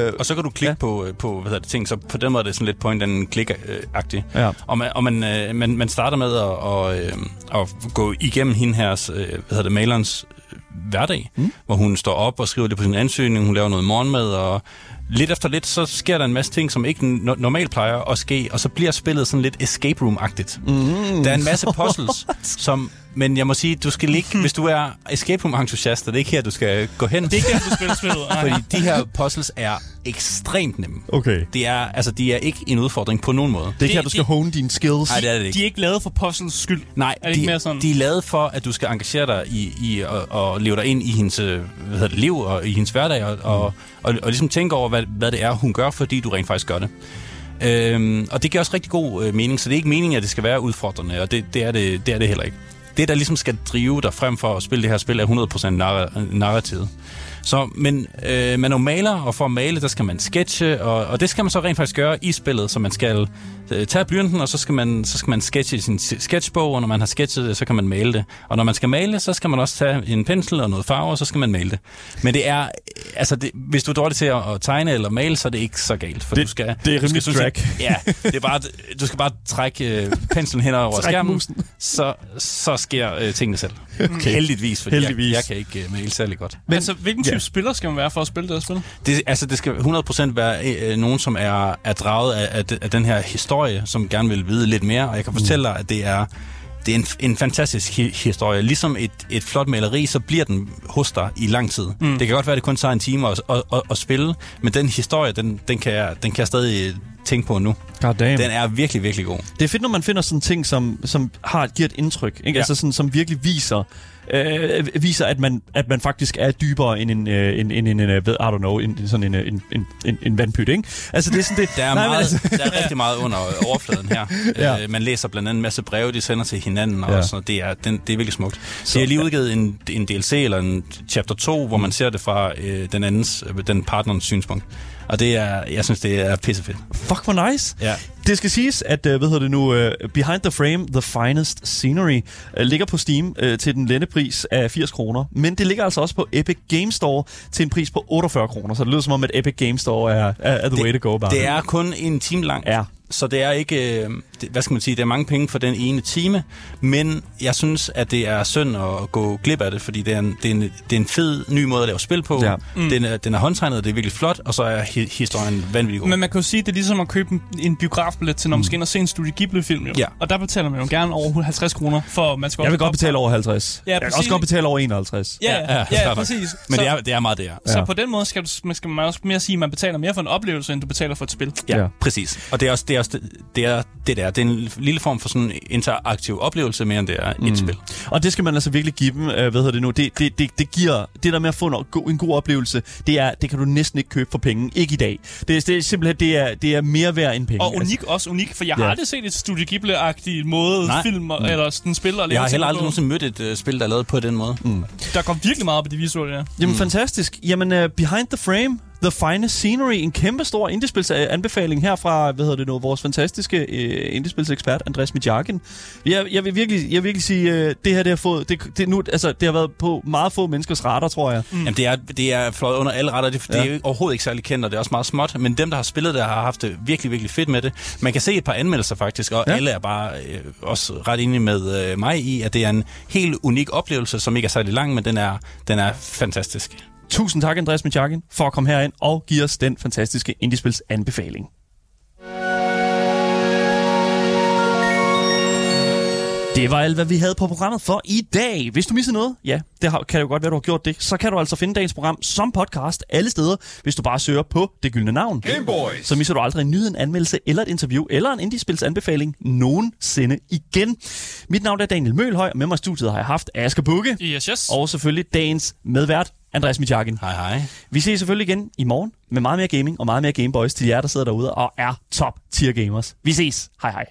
[0.07, 0.71] Øh, Og så kan du klikke Ja.
[0.71, 0.75] ja.
[0.75, 2.79] på, øh, på hvad hedder det, ting, så på den måde er det sådan lidt
[2.81, 4.23] point and click-agtigt.
[4.41, 4.51] Ja.
[4.67, 7.13] Og, man, og man, øh, man, man starter med at, og, øh,
[7.55, 10.59] at gå igennem hende her, øh, hvad hedder det, malerens øh,
[10.91, 11.53] hverdag, mm.
[11.67, 14.63] hvor hun står op og skriver det på sin ansøgning, hun laver noget morgenmad, og
[15.11, 18.19] lidt efter lidt, så sker der en masse ting, som ikke no- normalt plejer at
[18.19, 20.61] ske, og så bliver spillet sådan lidt escape room-agtigt.
[20.67, 21.25] Mm.
[21.25, 24.65] Der er en masse puzzles, som, men jeg må sige, du skal ligge, hvis du
[24.65, 27.49] er escape room-entusiast, og det er ikke her, du skal gå hen, Det er ikke
[27.49, 28.19] der, du spillet.
[28.31, 28.51] Nej.
[28.51, 30.97] fordi de her puzzles er ekstremt nemme.
[31.09, 31.41] okay.
[31.53, 33.65] Det er, altså, de er ikke en udfordring på nogen måde.
[33.67, 35.11] Det er ikke her, du skal det- hone dine skills.
[35.11, 35.55] Nej, det er det ikke.
[35.57, 36.83] De er ikke lavet for puzzles skyld.
[36.97, 37.83] Nej, er det ikke de, mere sådan?
[37.83, 40.85] de er lavet for, at du skal engagere dig i, i og, og leve dig
[40.87, 43.61] ind i hendes øh, hvad hedder det, liv og i hendes hverdag, og, og,
[44.03, 46.67] og, og ligesom tænke over, hvad, hvad det er, hun gør, fordi du rent faktisk
[46.67, 46.89] gør det.
[47.63, 50.23] Øhm, og det giver også rigtig god øh, mening, så det er ikke meningen, at
[50.23, 52.57] det skal være udfordrende, og det, det, er, det, det er det heller ikke.
[52.97, 55.67] Det, der ligesom skal drive dig frem for at spille det her spil, er 100%
[55.67, 56.89] narra- narrativet.
[57.43, 60.83] Så, men øh, man er jo maler, og for at male, der skal man sketche,
[60.83, 63.29] og, og det skal man så rent faktisk gøre i spillet, så man skal
[63.75, 66.81] øh, tage blyanten, og så skal man, så skal man sketche i sin sketchbog, og
[66.81, 68.25] når man har sketchet det, så kan man male det.
[68.49, 71.11] Og når man skal male, så skal man også tage en pensel og noget farve,
[71.11, 71.79] og så skal man male det.
[72.23, 72.69] Men det er, øh,
[73.17, 75.59] altså det, hvis du er dårlig til at, at tegne eller male, så er det
[75.59, 76.25] ikke så galt.
[76.25, 77.81] For Det- du skal, det er du skal rimelig sådan set- drag.
[77.81, 78.61] Ja, det er bare,
[79.01, 81.57] du skal bare trække øh, penslen hen over Træk skærmen, musen.
[81.79, 83.73] så, så sker øh, tingene selv.
[84.05, 84.31] Okay.
[84.33, 85.27] Heldigvis, fordi Heldigvis.
[85.29, 86.59] Jeg, jeg kan ikke øh, male særlig godt.
[86.67, 87.39] Men, altså, hvilken type ja.
[87.39, 88.83] spiller skal man være for at spille det her spil?
[89.07, 92.91] Det, altså, det skal 100% være øh, nogen, som er, er draget af, af, af
[92.91, 95.09] den her historie, som gerne vil vide lidt mere.
[95.09, 96.25] Og jeg kan fortælle dig, at det er,
[96.87, 98.63] det er en, en fantastisk hi- historie.
[98.63, 101.87] Ligesom et, et flot maleri, så bliver den hos dig i lang tid.
[102.01, 102.19] Mm.
[102.19, 104.35] Det kan godt være, at det kun tager en time at, at, at, at spille,
[104.63, 106.95] men den historie, den, den, kan jeg, den kan jeg stadig
[107.25, 107.75] tænke på nu.
[108.01, 108.39] God damn.
[108.39, 109.39] Den er virkelig, virkelig god.
[109.59, 112.41] Det er fedt, når man finder sådan ting, som, som har, giver et indtryk.
[112.45, 112.57] Ikke?
[112.57, 112.61] Ja.
[112.61, 113.83] Altså sådan, som virkelig viser,
[114.31, 118.01] øh, viser at, man, at man faktisk er dybere end en, øh, en, en, en,
[118.01, 120.83] en ved- I don't know, en, sådan en, øh, en, en, en, en vandpyt, ikke?
[121.13, 121.71] Altså, det er sådan det...
[121.77, 124.27] Der er, Nej, meget, altså- der er rigtig meget under overfladen her.
[124.59, 124.83] Ja.
[124.83, 127.23] øh, man læser blandt andet en masse breve, de sender til hinanden, og Ja.
[127.23, 127.45] sådan.
[127.47, 128.61] Det er, den, det er virkelig smukt.
[128.85, 132.11] Så, de har lige udgivet en, en DLC, eller en chapter 2, hvor man ser
[132.11, 134.65] det fra øh, den andens, den partnerens synspunkt.
[135.13, 136.77] Og det er, jeg synes, det er pissefedt.
[136.95, 137.77] Fuck, hvor nice.
[137.81, 137.95] Ja.
[138.27, 141.67] Det skal siges, at, øh, hvad hedder det nu, uh, Behind the Frame, The Finest
[141.69, 142.21] Scenery,
[142.61, 145.25] uh, ligger på Steam uh, til den lette pris af 80 kroner.
[145.31, 148.75] Men det ligger altså også på Epic Game Store til en pris på 48 kroner.
[148.75, 150.93] Så det lyder som om, at Epic Game Store er, er, er the Det- way
[150.93, 152.65] to go about Det er kun en time lang.
[152.67, 152.83] Ja.
[153.13, 154.11] Så det er ikke, øh,
[154.41, 156.43] det, hvad skal man sige, det er mange penge for den ene time,
[156.81, 160.19] men jeg synes, at det er synd at gå glip af det, fordi det er
[160.19, 162.45] en, det er en, det er en fed ny måde at lave spil på.
[162.45, 162.55] Ja.
[162.77, 162.89] Mm.
[162.89, 166.01] Den, er, den er håndtegnet, det er virkelig flot, og så er hi- historien vanvittig
[166.01, 166.09] god.
[166.09, 168.51] Men man kan jo sige, at det er ligesom at købe en, en biografbillet til,
[168.51, 169.87] når man skal ind og se en Studio Ghibli-film.
[169.87, 169.93] Jo.
[169.99, 170.07] Ja.
[170.21, 172.93] Og der betaler man jo gerne over 50 kroner, for man skal Jeg vil godt
[172.93, 173.83] betale over 50.
[173.87, 175.39] Ja, jeg kan også godt betale over 51.
[175.43, 176.17] Ja, ja, ja, ja nok.
[176.17, 176.39] præcis.
[176.69, 177.53] Men så, det er, det er meget det, er.
[177.67, 177.85] så Ja.
[177.85, 180.21] på den måde skal, du, skal man også mere sige, at man betaler mere for
[180.21, 181.53] en oplevelse, end du betaler for et spil.
[181.69, 181.83] Ja, Ja.
[181.83, 182.39] ja, præcis.
[182.53, 184.31] Og det er også det, er også, det, det, er, det der.
[184.31, 187.59] Det er en lille form for sådan en interaktiv oplevelse, mere end det er et
[187.59, 187.77] spil.
[188.07, 189.29] Og det skal man altså virkelig give dem.
[189.29, 189.91] Øh, hvad hedder det nu?
[189.91, 192.83] Det, det, det, det giver det der med at få en, go- en god oplevelse.
[193.07, 194.71] Det er det kan du næsten ikke købe for penge.
[194.75, 195.19] Ikke i dag.
[195.49, 197.61] Det, er- det er simpelthen det er, det er mere værd end penge.
[197.63, 198.83] Og unik, også unik, for jeg Ja.
[198.85, 201.03] har aldrig set et Studio Ghibli-agtig måde Nej.
[201.03, 203.85] film og, eller sådan spil Jeg har heller aldrig nogensinde mødt et uh, spil, der
[203.85, 204.57] er lavet på den måde.
[204.65, 204.85] Mm.
[205.15, 206.39] Der går virkelig meget op i det visuelle, ja.
[206.41, 207.39] Altså, Jamen fantastisk.
[207.43, 210.71] Jamen uh, Behind the Frame, The Finest Scenery, en kæmpe stor
[211.31, 215.61] anbefaling her fra, hvad hedder det nu, vores fantastiske uh, indiespilsekspert Andreas Mijakin.
[216.07, 218.63] Jeg, jeg vil virkelig, jeg vil virkelig sige, uh, det her det har fået, det,
[218.77, 221.43] det, nu, altså, det har været på meget få menneskers radar, tror jeg.
[221.51, 221.59] Mm.
[221.59, 223.31] Jamen, det er, det er fløjet under alle retter.
[223.31, 223.63] Det, ja.
[223.63, 225.39] det er overhovedet ikke særlig kendt, og det er også meget småt.
[225.39, 227.73] Men dem, der har spillet det, har haft det virkelig, virkelig fedt med det.
[228.01, 229.53] Man kan se et par anmeldelser faktisk, og ja.
[229.53, 232.85] alle er bare øh, også ret enige med øh, mig i, at det er en
[233.09, 235.39] helt unik oplevelse, som ikke er særlig lang, men den er,
[235.69, 236.92] den er fantastisk.
[237.13, 241.47] Tusind tak, Andreas Mijakin, for at komme herind og give os den fantastiske indiespils anbefaling.
[246.57, 248.71] Det var alt, hvad vi havde på programmet for i dag.
[248.71, 250.97] Hvis du missede noget, ja, det har, kan jo godt være, du har gjort det,
[251.03, 254.43] så kan du altså finde dagens program som podcast alle steder, hvis du bare søger
[254.43, 255.41] på det gyldne navn.
[255.41, 256.07] Gameboys.
[256.07, 259.37] Så misser du aldrig en nyhed, en anmeldelse eller et interview eller en indie-spils anbefaling
[259.41, 260.97] nogensinde igen.
[261.49, 264.17] Mit navn er Daniel Mølhøj, og med mig i studiet har jeg haft Asger Bukke
[264.21, 264.69] Yes, yes.
[264.69, 267.19] og selvfølgelig dagens medvært, Andreas Mitjakken.
[267.19, 267.63] Hej, hej.
[267.91, 270.87] Vi ses selvfølgelig igen i morgen med meget mere gaming og meget mere Gameboys til
[270.87, 273.17] jer, der sidder derude og er top tier gamers.
[273.23, 273.71] Vi ses.
[273.83, 274.07] Hej hej.